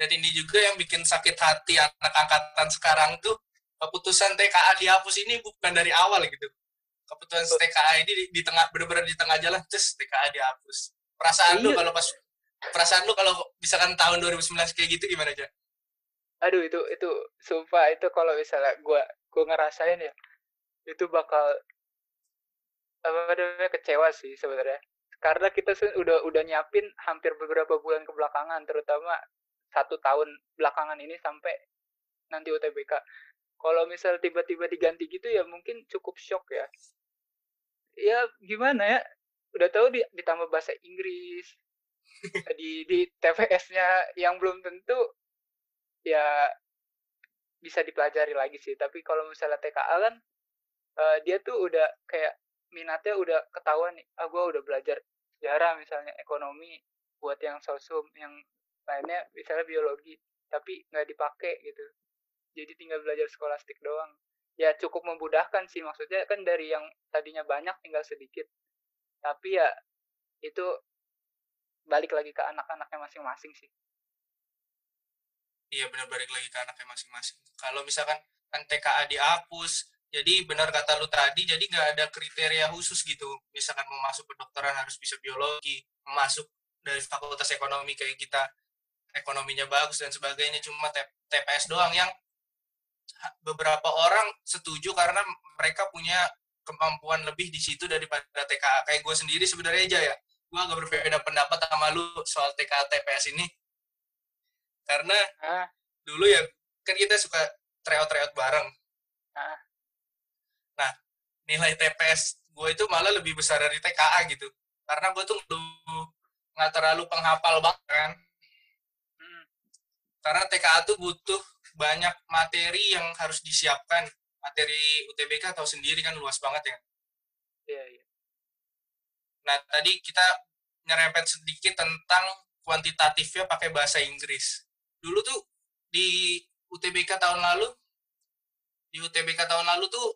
Dan 0.00 0.08
ini 0.16 0.32
juga 0.32 0.56
yang 0.56 0.80
bikin 0.80 1.04
sakit 1.04 1.36
hati 1.36 1.76
anak 1.76 2.14
angkatan 2.16 2.68
sekarang 2.72 3.20
tuh 3.20 3.36
keputusan 3.76 4.32
TKA 4.32 4.80
dihapus 4.80 5.16
ini 5.28 5.44
bukan 5.44 5.76
dari 5.76 5.92
awal 5.92 6.24
gitu. 6.24 6.48
Kebetulan 7.04 7.44
TKA 7.44 7.92
ini 8.00 8.12
di, 8.16 8.24
di 8.32 8.40
tengah 8.40 8.70
benar-benar 8.72 9.04
di 9.04 9.12
tengah 9.12 9.36
jalan 9.36 9.60
terus 9.68 9.92
TKA 10.00 10.32
dihapus. 10.32 10.96
Perasaan 11.20 11.60
iya. 11.60 11.64
lu 11.68 11.76
kalau 11.76 11.92
pas 11.92 12.06
perasaan 12.68 13.08
lu 13.08 13.16
kalau 13.16 13.32
misalkan 13.60 13.96
tahun 13.96 14.20
2019 14.20 14.76
kayak 14.76 14.88
gitu 15.00 15.04
gimana 15.08 15.32
aja 15.32 15.48
aduh 16.40 16.60
itu 16.64 16.80
itu 16.92 17.10
sumpah 17.44 17.92
itu 17.92 18.08
kalau 18.12 18.32
misalnya 18.36 18.72
gua 18.80 19.04
gua 19.28 19.44
ngerasain 19.48 20.00
ya 20.00 20.12
itu 20.88 21.04
bakal 21.12 21.44
apa 23.00 23.32
namanya 23.36 23.70
kecewa 23.72 24.08
sih 24.12 24.36
sebenarnya. 24.36 24.80
Karena 25.20 25.52
kita 25.52 25.76
udah 26.00 26.24
udah 26.24 26.42
nyiapin 26.44 26.86
hampir 27.04 27.36
beberapa 27.36 27.76
bulan 27.80 28.08
kebelakangan 28.08 28.64
terutama 28.64 29.12
satu 29.70 30.00
tahun 30.00 30.28
belakangan 30.56 30.96
ini 30.98 31.14
sampai 31.20 31.52
nanti 32.32 32.48
UTBK 32.50 32.92
kalau 33.60 33.84
misal 33.84 34.16
tiba-tiba 34.18 34.64
diganti 34.66 35.04
gitu 35.06 35.28
ya 35.28 35.44
mungkin 35.44 35.84
cukup 35.92 36.16
shock 36.16 36.48
ya. 36.48 36.64
Ya 38.00 38.18
gimana 38.40 38.98
ya? 38.98 39.00
Udah 39.52 39.68
tahu 39.68 39.92
di, 39.92 40.00
ditambah 40.16 40.48
bahasa 40.48 40.72
Inggris 40.80 41.44
di 42.56 42.88
di 42.88 43.04
TVS-nya 43.20 44.16
yang 44.16 44.40
belum 44.40 44.64
tentu 44.64 44.96
ya 46.04 46.48
bisa 47.60 47.84
dipelajari 47.84 48.32
lagi 48.32 48.56
sih. 48.56 48.72
Tapi 48.80 49.04
kalau 49.04 49.28
misalnya 49.28 49.60
TKA 49.60 49.96
kan 50.08 50.14
uh, 50.96 51.16
dia 51.28 51.36
tuh 51.44 51.60
udah 51.60 51.86
kayak 52.08 52.32
minatnya 52.70 53.14
udah 53.18 53.38
ketahuan 53.50 53.94
nih 53.98 54.06
ah 54.18 54.26
gue 54.30 54.42
udah 54.54 54.62
belajar 54.62 54.98
sejarah 55.38 55.78
misalnya 55.80 56.12
ekonomi 56.20 56.78
buat 57.20 57.40
yang 57.40 57.60
sosum 57.60 58.04
yang 58.16 58.32
lainnya 58.88 59.24
misalnya 59.36 59.64
biologi 59.64 60.16
tapi 60.50 60.84
nggak 60.90 61.06
dipakai 61.06 61.62
gitu. 61.62 61.84
Jadi 62.58 62.72
tinggal 62.74 62.98
belajar 63.06 63.30
skolastik 63.30 63.78
doang. 63.80 64.18
Ya 64.58 64.74
cukup 64.76 65.06
memudahkan 65.06 65.70
sih 65.70 65.80
maksudnya 65.80 66.26
kan 66.26 66.42
dari 66.42 66.68
yang 66.68 66.82
tadinya 67.14 67.46
banyak 67.46 67.72
tinggal 67.80 68.02
sedikit. 68.02 68.44
Tapi 69.22 69.56
ya 69.56 69.70
itu 70.42 70.66
balik 71.86 72.12
lagi 72.12 72.34
ke 72.34 72.42
anak-anaknya 72.42 72.98
masing-masing 72.98 73.52
sih. 73.54 73.70
Iya 75.70 75.86
benar 75.86 76.10
balik 76.10 76.28
lagi 76.28 76.50
ke 76.50 76.58
anaknya 76.58 76.86
masing-masing. 76.90 77.38
Kalau 77.54 77.86
misalkan 77.86 78.18
kan 78.50 78.66
TKA 78.66 79.06
dihapus 79.06 79.86
jadi 80.10 80.42
benar 80.42 80.74
kata 80.74 80.98
lu 80.98 81.06
tadi 81.06 81.46
jadi 81.46 81.62
nggak 81.62 81.86
ada 81.96 82.04
kriteria 82.10 82.66
khusus 82.74 83.06
gitu 83.06 83.30
misalkan 83.54 83.86
mau 83.86 84.02
masuk 84.10 84.26
kedokteran 84.26 84.74
harus 84.74 84.98
bisa 84.98 85.14
biologi 85.22 85.86
masuk 86.14 86.50
dari 86.82 86.98
fakultas 86.98 87.46
ekonomi 87.54 87.94
kayak 87.94 88.18
kita 88.18 88.42
ekonominya 89.14 89.70
bagus 89.70 90.02
dan 90.02 90.10
sebagainya 90.10 90.58
cuma 90.62 90.90
TPS 91.30 91.70
doang 91.70 91.94
yang 91.94 92.10
beberapa 93.42 93.90
orang 93.90 94.26
setuju 94.46 94.94
karena 94.94 95.20
mereka 95.58 95.86
punya 95.90 96.18
kemampuan 96.64 97.26
lebih 97.26 97.50
di 97.50 97.58
situ 97.58 97.90
daripada 97.90 98.22
TKA. 98.46 98.86
Kayak 98.86 99.00
gue 99.02 99.14
sendiri 99.16 99.44
sebenarnya 99.44 99.82
aja 99.90 99.98
ya, 100.12 100.14
gue 100.46 100.60
agak 100.60 100.76
berbeda 100.86 101.18
pendapat 101.26 101.58
sama 101.66 101.90
lu 101.92 102.06
soal 102.24 102.54
TKA 102.54 102.86
TPS 102.86 103.34
ini. 103.34 103.46
Karena 104.86 105.18
ah. 105.42 105.66
dulu 106.06 106.26
ya, 106.26 106.42
kan 106.86 106.94
kita 106.94 107.18
suka 107.18 107.40
tryout-tryout 107.82 108.32
bareng. 108.34 108.68
Ah. 109.34 109.58
Nah, 110.80 110.92
nilai 111.44 111.76
TPS 111.76 112.40
gue 112.56 112.68
itu 112.72 112.84
malah 112.88 113.12
lebih 113.12 113.36
besar 113.36 113.60
dari 113.60 113.76
TKA 113.76 114.24
gitu. 114.32 114.48
Karena 114.88 115.12
gue 115.12 115.24
tuh 115.28 115.36
nggak 116.56 116.72
terlalu 116.72 117.04
penghafal 117.04 117.60
banget 117.60 117.84
kan. 117.84 118.10
Hmm. 119.20 119.44
Karena 120.24 120.42
TKA 120.48 120.78
tuh 120.88 120.96
butuh 120.96 121.42
banyak 121.76 122.14
materi 122.32 122.96
yang 122.96 123.12
harus 123.20 123.44
disiapkan. 123.44 124.08
Materi 124.40 125.04
UTBK 125.12 125.52
tahu 125.52 125.68
sendiri 125.68 126.00
kan 126.00 126.16
luas 126.16 126.40
banget 126.40 126.72
ya. 126.72 126.76
Iya, 127.68 127.84
iya. 127.92 128.04
Nah, 129.44 129.56
tadi 129.68 130.00
kita 130.00 130.24
nyerempet 130.88 131.28
sedikit 131.28 131.76
tentang 131.76 132.24
kuantitatifnya 132.64 133.44
pakai 133.44 133.68
bahasa 133.68 134.00
Inggris. 134.00 134.64
Dulu 135.04 135.20
tuh 135.20 135.40
di 135.92 136.40
UTBK 136.72 137.20
tahun 137.20 137.40
lalu, 137.40 137.68
di 138.90 138.98
UTBK 139.04 139.44
tahun 139.44 139.66
lalu 139.76 139.86
tuh 139.92 140.08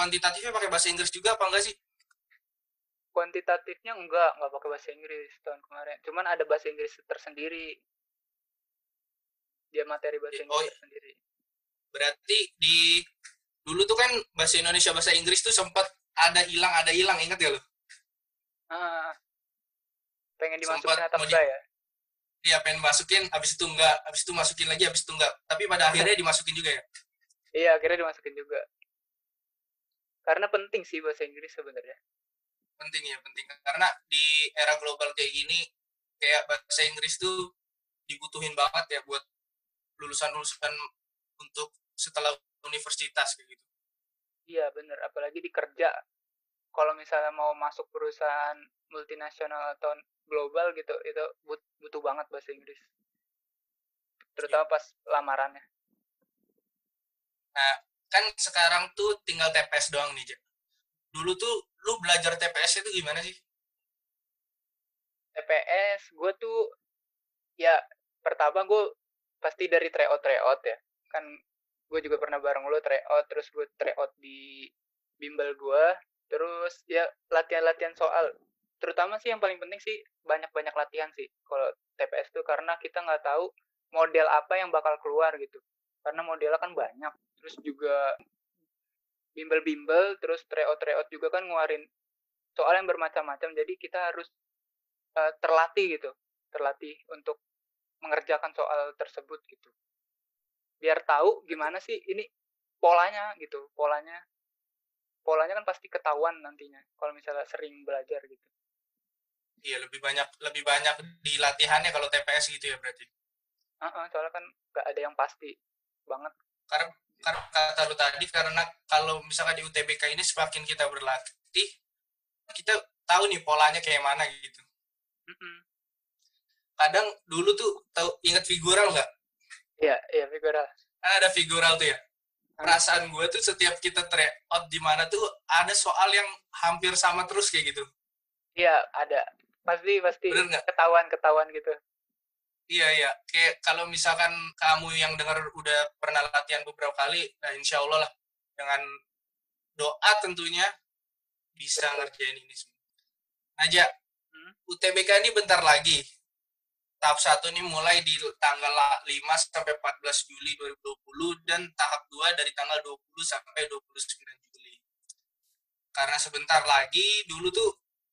kuantitatifnya 0.00 0.56
pakai 0.56 0.72
bahasa 0.72 0.88
Inggris 0.88 1.12
juga 1.12 1.36
apa 1.36 1.44
enggak 1.52 1.68
sih? 1.68 1.76
Kuantitatifnya 3.12 3.92
enggak, 3.92 4.30
enggak 4.40 4.50
pakai 4.56 4.68
bahasa 4.72 4.88
Inggris 4.96 5.30
tahun 5.44 5.60
kemarin. 5.60 5.96
Cuman 6.08 6.24
ada 6.24 6.42
bahasa 6.48 6.72
Inggris 6.72 6.96
tersendiri. 7.04 7.76
Dia 9.68 9.84
materi 9.84 10.16
bahasa 10.16 10.40
Inggris 10.40 10.72
oh, 10.72 10.80
sendiri 10.80 11.12
berarti 11.90 12.38
di 12.56 13.02
dulu 13.66 13.82
tuh 13.84 13.98
kan 13.98 14.10
bahasa 14.34 14.58
Indonesia 14.58 14.94
bahasa 14.94 15.12
Inggris 15.14 15.42
tuh 15.42 15.52
sempat 15.52 15.84
ada 16.30 16.42
hilang 16.46 16.72
ada 16.80 16.90
hilang 16.94 17.18
inget 17.20 17.38
ya 17.38 17.50
lo 17.54 17.60
ah, 18.70 19.12
pengen 20.38 20.58
dimasukin 20.62 20.86
Sempat 20.86 21.10
atau 21.10 21.20
enggak 21.26 21.44
ya? 21.44 21.58
Iya 22.40 22.56
pengen 22.64 22.80
masukin 22.80 23.28
habis 23.28 23.52
itu 23.52 23.64
enggak 23.68 24.00
habis 24.08 24.24
itu 24.24 24.32
masukin 24.32 24.64
lagi 24.64 24.88
habis 24.88 25.04
itu 25.04 25.12
enggak. 25.12 25.28
Tapi 25.44 25.68
pada 25.68 25.84
akhirnya 25.92 26.16
dimasukin 26.16 26.56
juga 26.56 26.72
ya? 26.72 26.82
Iya 27.52 27.70
akhirnya 27.76 28.06
dimasukin 28.06 28.32
juga 28.32 28.64
karena 30.24 30.46
penting 30.52 30.82
sih 30.84 31.00
bahasa 31.00 31.24
Inggris 31.24 31.52
sebenarnya. 31.52 31.96
Penting 32.76 33.02
ya 33.04 33.16
penting. 33.20 33.44
Karena 33.64 33.88
di 34.08 34.48
era 34.56 34.76
global 34.80 35.12
kayak 35.16 35.32
gini 35.32 35.60
kayak 36.20 36.44
bahasa 36.48 36.84
Inggris 36.84 37.16
tuh 37.16 37.56
dibutuhin 38.04 38.52
banget 38.52 38.86
ya 38.88 39.00
buat 39.04 39.24
lulusan-lulusan 40.00 40.72
untuk 41.40 41.72
setelah 41.96 42.32
universitas 42.64 43.36
kayak 43.36 43.56
gitu. 43.56 43.64
Iya 44.50 44.72
bener. 44.72 44.96
Apalagi 45.04 45.40
di 45.40 45.50
kerja. 45.52 45.92
Kalau 46.70 46.94
misalnya 46.94 47.34
mau 47.34 47.50
masuk 47.56 47.90
perusahaan 47.90 48.56
multinasional 48.94 49.74
atau 49.74 49.90
global 50.30 50.70
gitu 50.78 50.94
itu 51.02 51.24
but- 51.42 51.66
butuh 51.82 51.98
banget 51.98 52.26
bahasa 52.30 52.54
Inggris. 52.54 52.78
Terutama 54.38 54.64
pas 54.70 54.84
lamarannya 55.10 55.64
kan 58.10 58.24
sekarang 58.34 58.90
tuh 58.98 59.16
tinggal 59.22 59.48
TPS 59.54 59.94
doang 59.94 60.10
nih 60.18 60.26
Jak. 60.26 60.40
dulu 61.10 61.34
tuh 61.34 61.54
lu 61.86 61.98
belajar 62.02 62.34
TPS 62.38 62.82
itu 62.82 62.90
gimana 63.02 63.18
sih? 63.22 63.34
TPS 65.34 66.14
gue 66.14 66.32
tuh 66.38 66.60
ya 67.58 67.78
pertama 68.20 68.66
gue 68.66 68.94
pasti 69.40 69.66
dari 69.66 69.88
tryout 69.88 70.20
tryout 70.20 70.60
ya. 70.62 70.76
Kan 71.10 71.24
gue 71.90 72.00
juga 72.04 72.20
pernah 72.22 72.38
bareng 72.38 72.66
lo 72.66 72.78
tryout 72.78 73.26
terus 73.26 73.50
gue 73.50 73.66
tryout 73.74 74.12
di 74.22 74.70
bimbel 75.18 75.54
gue 75.58 75.84
terus 76.30 76.82
ya 76.86 77.06
latihan-latihan 77.32 77.94
soal. 77.98 78.30
Terutama 78.78 79.18
sih 79.18 79.34
yang 79.34 79.42
paling 79.42 79.58
penting 79.58 79.80
sih 79.82 79.96
banyak-banyak 80.26 80.74
latihan 80.76 81.10
sih 81.18 81.26
kalau 81.42 81.74
TPS 81.98 82.30
tuh 82.30 82.44
karena 82.46 82.78
kita 82.78 83.02
nggak 83.02 83.22
tahu 83.26 83.50
model 83.90 84.26
apa 84.30 84.54
yang 84.62 84.70
bakal 84.70 84.94
keluar 85.02 85.34
gitu. 85.40 85.58
Karena 86.06 86.22
modelnya 86.22 86.60
kan 86.62 86.72
banyak 86.72 87.12
terus 87.40 87.56
juga 87.64 88.14
bimbel-bimbel 89.32 90.20
terus 90.20 90.44
tryout 90.46 90.76
tryout 90.76 91.08
juga 91.08 91.32
kan 91.32 91.46
ngeluarin 91.46 91.84
soal 92.54 92.76
yang 92.76 92.86
bermacam-macam. 92.86 93.50
Jadi 93.56 93.72
kita 93.80 94.12
harus 94.12 94.28
eh, 95.16 95.32
terlatih 95.40 95.98
gitu 95.98 96.10
terlatih 96.50 96.98
untuk 97.14 97.38
mengerjakan 98.02 98.50
soal 98.52 98.92
tersebut 98.98 99.38
gitu. 99.46 99.70
Biar 100.82 101.04
tahu 101.06 101.46
gimana 101.46 101.78
sih 101.78 102.00
ini 102.10 102.26
polanya 102.80 103.36
gitu 103.36 103.68
polanya 103.76 104.16
polanya 105.20 105.60
kan 105.60 105.68
pasti 105.68 105.86
ketahuan 105.86 106.40
nantinya 106.40 106.80
kalau 106.96 107.12
misalnya 107.12 107.44
sering 107.46 107.84
belajar 107.84 108.24
gitu. 108.24 108.46
Iya 109.60 109.76
lebih 109.84 110.00
banyak 110.00 110.24
lebih 110.40 110.64
banyak 110.64 110.96
di 111.20 111.36
latihannya 111.36 111.92
kalau 111.92 112.08
TPS 112.08 112.56
gitu 112.56 112.72
ya 112.72 112.76
berarti? 112.80 113.04
Heeh, 113.84 114.04
soalnya 114.08 114.32
kan 114.32 114.44
nggak 114.72 114.86
ada 114.88 115.00
yang 115.00 115.12
pasti 115.12 115.52
banget. 116.08 116.32
Karena 116.64 116.88
kata 117.20 117.82
lu 117.86 117.94
tadi 117.94 118.26
karena 118.26 118.64
kalau 118.88 119.20
misalkan 119.24 119.56
di 119.56 119.62
UTBK 119.64 120.16
ini 120.16 120.24
semakin 120.24 120.64
kita 120.64 120.88
berlatih 120.88 121.68
kita 122.50 122.74
tahu 123.06 123.30
nih 123.30 123.40
polanya 123.46 123.78
kayak 123.78 124.02
mana 124.02 124.26
gitu. 124.26 124.60
Kadang 126.74 127.06
dulu 127.28 127.54
tuh 127.54 127.86
tahu 127.94 128.10
ingat 128.26 128.42
figural 128.42 128.90
nggak? 128.90 129.10
Iya 129.80 129.96
iya 130.16 130.26
figural. 130.26 130.66
Kan 130.98 131.10
ada 131.20 131.28
figural 131.30 131.78
tuh 131.78 131.88
ya. 131.88 131.98
Perasaan 132.60 133.08
gue 133.08 133.24
tuh 133.32 133.40
setiap 133.40 133.80
kita 133.80 134.04
tryout 134.10 134.68
di 134.68 134.80
mana 134.82 135.08
tuh 135.08 135.22
ada 135.48 135.72
soal 135.72 136.12
yang 136.12 136.28
hampir 136.66 136.92
sama 136.98 137.24
terus 137.24 137.48
kayak 137.48 137.72
gitu. 137.72 137.84
Iya 138.58 138.74
ada. 138.92 139.24
Pasti 139.64 140.02
pasti. 140.02 140.28
Bener 140.28 140.50
nggak? 140.50 140.64
Ketahuan 140.68 141.06
ketahuan 141.08 141.48
gitu 141.54 141.72
iya 142.70 142.88
iya 142.94 143.10
kayak 143.26 143.58
kalau 143.60 143.84
misalkan 143.90 144.30
kamu 144.54 144.94
yang 144.94 145.12
dengar 145.18 145.42
udah 145.42 145.80
pernah 145.98 146.22
latihan 146.30 146.62
beberapa 146.62 146.94
kali 146.94 147.26
nah 147.42 147.50
insya 147.58 147.82
Allah 147.82 148.06
lah 148.06 148.12
dengan 148.54 148.80
doa 149.74 150.10
tentunya 150.22 150.64
bisa 151.58 151.90
ngerjain 151.98 152.38
ini 152.38 152.54
semua 152.54 152.78
aja 153.60 153.84
Hmm. 154.30 154.52
UTBK 154.70 155.10
ini 155.26 155.30
bentar 155.34 155.58
lagi 155.58 156.06
tahap 157.00 157.18
satu 157.18 157.50
ini 157.50 157.64
mulai 157.64 158.04
di 158.04 158.14
tanggal 158.38 158.72
5 159.02 159.08
sampai 159.50 159.74
14 159.74 160.28
Juli 160.28 160.52
2020 160.54 161.48
dan 161.48 161.64
tahap 161.74 162.06
2 162.12 162.38
dari 162.38 162.52
tanggal 162.52 162.78
20 162.84 163.00
sampai 163.24 163.66
29 163.66 164.36
Juli. 164.52 164.74
Karena 165.90 166.16
sebentar 166.20 166.62
lagi 166.62 167.24
dulu 167.26 167.48
tuh 167.50 167.70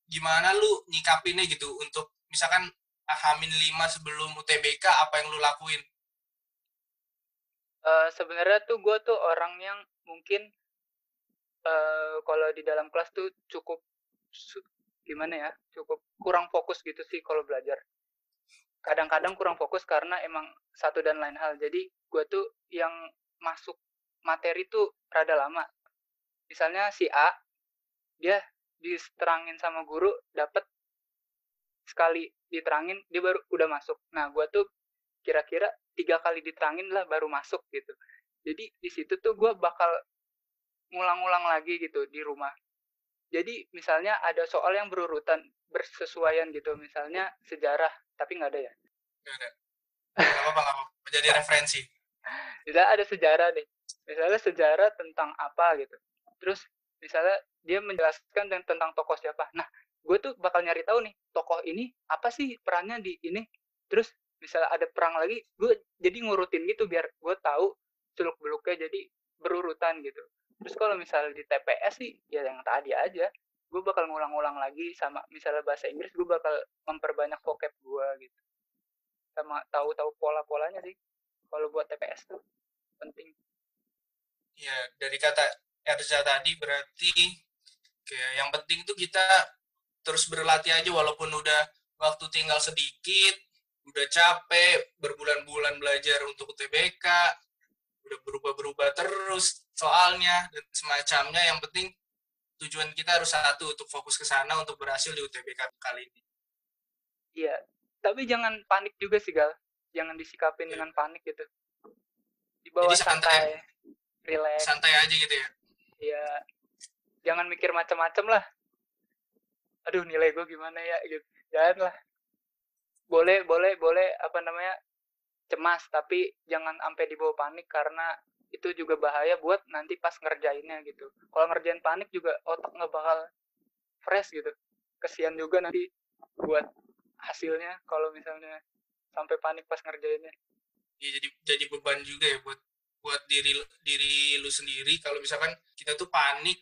gimana 0.08 0.56
lu 0.56 0.82
nyikapinnya 0.88 1.44
gitu 1.46 1.68
untuk 1.78 2.16
misalkan 2.32 2.66
Hamin 3.08 3.48
5 3.48 3.94
sebelum 3.98 4.36
UTBK 4.36 4.84
apa 4.84 5.14
yang 5.20 5.32
lu 5.32 5.40
lakuin? 5.40 5.80
Eh, 7.88 8.08
sebenarnya 8.12 8.68
tuh 8.68 8.82
gue 8.84 8.96
tuh 9.00 9.16
orang 9.16 9.56
yang 9.62 9.78
mungkin 10.04 10.52
eh 11.58 12.16
kalau 12.22 12.48
di 12.54 12.62
dalam 12.62 12.86
kelas 12.92 13.10
tuh 13.10 13.28
cukup 13.50 13.82
gimana 15.02 15.34
ya 15.48 15.50
cukup 15.74 15.98
kurang 16.20 16.46
fokus 16.52 16.84
gitu 16.84 17.00
sih 17.08 17.24
kalau 17.24 17.42
belajar. 17.48 17.80
Kadang-kadang 18.84 19.34
kurang 19.34 19.56
fokus 19.56 19.82
karena 19.88 20.20
emang 20.22 20.46
satu 20.76 21.00
dan 21.02 21.18
lain 21.18 21.34
hal. 21.40 21.56
Jadi 21.56 21.88
gue 21.88 22.24
tuh 22.28 22.44
yang 22.70 22.92
masuk 23.40 23.74
materi 24.22 24.68
tuh 24.68 24.92
rada 25.08 25.34
lama. 25.34 25.64
Misalnya 26.46 26.92
si 26.92 27.08
A 27.08 27.32
dia 28.20 28.38
diterangin 28.78 29.58
sama 29.58 29.82
guru 29.88 30.10
dapat 30.34 30.66
sekali 31.88 32.28
diterangin 32.52 33.00
dia 33.08 33.24
baru 33.24 33.40
udah 33.48 33.68
masuk. 33.72 33.96
Nah 34.12 34.28
gue 34.28 34.44
tuh 34.52 34.68
kira-kira 35.24 35.68
tiga 35.96 36.20
kali 36.20 36.44
diterangin 36.44 36.92
lah 36.92 37.08
baru 37.08 37.26
masuk 37.26 37.64
gitu. 37.72 37.92
Jadi 38.44 38.70
di 38.76 38.90
situ 38.92 39.16
tuh 39.18 39.34
gue 39.34 39.56
bakal 39.56 39.90
ngulang-ngulang 40.92 41.48
lagi 41.48 41.80
gitu 41.80 42.04
di 42.12 42.20
rumah. 42.20 42.52
Jadi 43.28 43.68
misalnya 43.76 44.20
ada 44.24 44.44
soal 44.48 44.72
yang 44.76 44.88
berurutan 44.88 45.40
bersesuaian 45.68 46.48
gitu. 46.52 46.76
Misalnya 46.76 47.28
sejarah 47.44 47.90
tapi 48.16 48.40
nggak 48.40 48.52
ada 48.52 48.60
ya? 48.68 48.72
Gak 49.24 49.34
ada. 49.36 49.48
Gak 50.18 50.40
apa-apa, 50.44 50.60
gak 50.60 50.74
apa-apa. 50.76 51.08
Jadi 51.08 51.28
referensi. 51.32 51.80
misalnya 52.68 52.90
ada 52.92 53.04
sejarah 53.08 53.48
nih 53.56 53.64
misalnya 54.08 54.40
sejarah 54.40 54.88
tentang 54.96 55.30
apa 55.36 55.76
gitu. 55.76 55.96
Terus 56.40 56.60
misalnya 57.04 57.36
dia 57.62 57.78
menjelaskan 57.84 58.48
ten- 58.48 58.64
tentang 58.64 58.90
tokoh 58.96 59.14
siapa. 59.20 59.52
Nah 59.52 59.68
gue 60.08 60.16
tuh 60.24 60.32
bakal 60.40 60.64
nyari 60.64 60.80
tahu 60.88 61.04
nih 61.04 61.12
tokoh 61.36 61.60
ini 61.68 61.92
apa 62.08 62.32
sih 62.32 62.56
perannya 62.64 63.04
di 63.04 63.12
ini. 63.28 63.44
Terus 63.92 64.08
misalnya 64.40 64.72
ada 64.72 64.88
perang 64.88 65.20
lagi 65.20 65.36
gue 65.60 65.84
jadi 66.00 66.16
ngurutin 66.24 66.64
gitu 66.64 66.88
biar 66.88 67.04
gue 67.12 67.34
tahu 67.44 67.76
seluk 68.16 68.40
beluknya 68.40 68.88
jadi 68.88 69.00
berurutan 69.36 70.00
gitu. 70.00 70.24
Terus 70.64 70.74
kalau 70.80 70.96
misalnya 70.96 71.36
di 71.36 71.44
TPS 71.44 72.00
sih 72.00 72.16
ya 72.32 72.40
yang 72.40 72.64
tadi 72.64 72.96
aja 72.96 73.28
gue 73.68 73.80
bakal 73.84 74.08
ngulang-ulang 74.08 74.56
lagi 74.56 74.96
sama 74.96 75.20
misalnya 75.28 75.60
bahasa 75.60 75.92
Inggris 75.92 76.08
gue 76.16 76.24
bakal 76.24 76.56
memperbanyak 76.88 77.38
vocab 77.44 77.70
gue 77.84 78.06
gitu. 78.24 78.40
Sama 79.36 79.60
tahu-tahu 79.68 80.16
pola-polanya 80.16 80.80
sih 80.80 80.96
kalau 81.52 81.68
buat 81.68 81.84
TPS 81.84 82.32
tuh 82.32 82.40
penting. 82.96 83.36
Ya, 84.58 84.74
dari 84.98 85.20
kata 85.20 85.44
Erza 85.86 86.24
tadi 86.26 86.58
berarti 86.58 87.12
kayak 88.02 88.32
yang 88.40 88.48
penting 88.50 88.82
tuh 88.82 88.96
kita 88.98 89.22
terus 90.08 90.24
berlatih 90.32 90.72
aja 90.72 90.88
walaupun 90.88 91.28
udah 91.28 91.60
waktu 92.00 92.24
tinggal 92.32 92.56
sedikit, 92.56 93.36
udah 93.84 94.08
capek, 94.08 94.96
berbulan-bulan 94.96 95.76
belajar 95.76 96.24
untuk 96.24 96.56
UTBK, 96.56 97.04
udah 98.08 98.18
berubah-berubah 98.24 98.96
terus 98.96 99.68
soalnya 99.76 100.48
dan 100.48 100.64
semacamnya. 100.72 101.44
Yang 101.52 101.68
penting 101.68 101.86
tujuan 102.64 102.88
kita 102.96 103.20
harus 103.20 103.28
satu 103.28 103.68
untuk 103.76 103.84
fokus 103.92 104.16
ke 104.16 104.24
sana 104.24 104.56
untuk 104.56 104.80
berhasil 104.80 105.12
di 105.12 105.20
UTBK 105.20 105.76
kali 105.76 106.08
ini. 106.08 106.22
Iya, 107.36 107.54
tapi 108.00 108.24
jangan 108.24 108.64
panik 108.64 108.96
juga 108.96 109.20
sih 109.20 109.36
Gal. 109.36 109.52
Jangan 109.92 110.16
disikapin 110.16 110.72
Iya. 110.72 110.80
dengan 110.80 110.90
panik 110.96 111.20
gitu. 111.20 111.44
Dibawa 112.64 112.88
Jadi 112.88 112.96
santai. 113.04 113.36
santai, 113.36 113.44
relax. 114.24 114.58
Santai 114.64 114.92
aja 115.04 115.14
gitu 115.14 115.34
ya. 115.36 115.46
Iya. 116.00 116.24
Jangan 117.28 117.44
mikir 117.52 117.76
macam-macam 117.76 118.40
lah. 118.40 118.44
Aduh, 119.88 120.04
nilai 120.04 120.36
gue 120.36 120.44
gimana 120.44 120.78
ya 120.78 120.98
gitu. 121.08 121.24
Jangan 121.50 121.88
lah. 121.88 121.96
Boleh, 123.08 123.42
boleh, 123.48 123.74
boleh 123.80 124.08
apa 124.20 124.38
namanya? 124.44 124.76
cemas, 125.48 125.80
tapi 125.88 126.28
jangan 126.44 126.76
sampai 126.76 127.08
dibawa 127.08 127.32
panik 127.32 127.64
karena 127.72 128.12
itu 128.52 128.68
juga 128.76 129.00
bahaya 129.00 129.36
buat 129.40 129.60
nanti 129.72 129.96
pas 129.96 130.12
ngerjainnya 130.20 130.84
gitu. 130.84 131.08
Kalau 131.32 131.48
ngerjain 131.48 131.80
panik 131.80 132.12
juga 132.12 132.36
otak 132.44 132.68
nggak 132.68 132.92
bakal 132.92 133.18
fresh 134.04 134.32
gitu. 134.32 134.52
Kesian 135.00 135.40
juga 135.40 135.64
nanti 135.64 135.88
buat 136.36 136.68
hasilnya 137.18 137.80
kalau 137.88 138.12
misalnya 138.12 138.60
sampai 139.16 139.36
panik 139.40 139.64
pas 139.66 139.80
ngerjainnya. 139.82 140.30
ya 140.98 141.14
jadi 141.14 141.28
jadi 141.46 141.64
beban 141.70 142.02
juga 142.02 142.26
ya 142.26 142.38
buat 142.42 142.58
buat 143.06 143.22
diri 143.30 143.54
diri 143.86 144.42
lu 144.42 144.50
sendiri 144.50 144.98
kalau 144.98 145.22
misalkan 145.22 145.54
kita 145.78 145.94
tuh 145.94 146.10
panik 146.10 146.58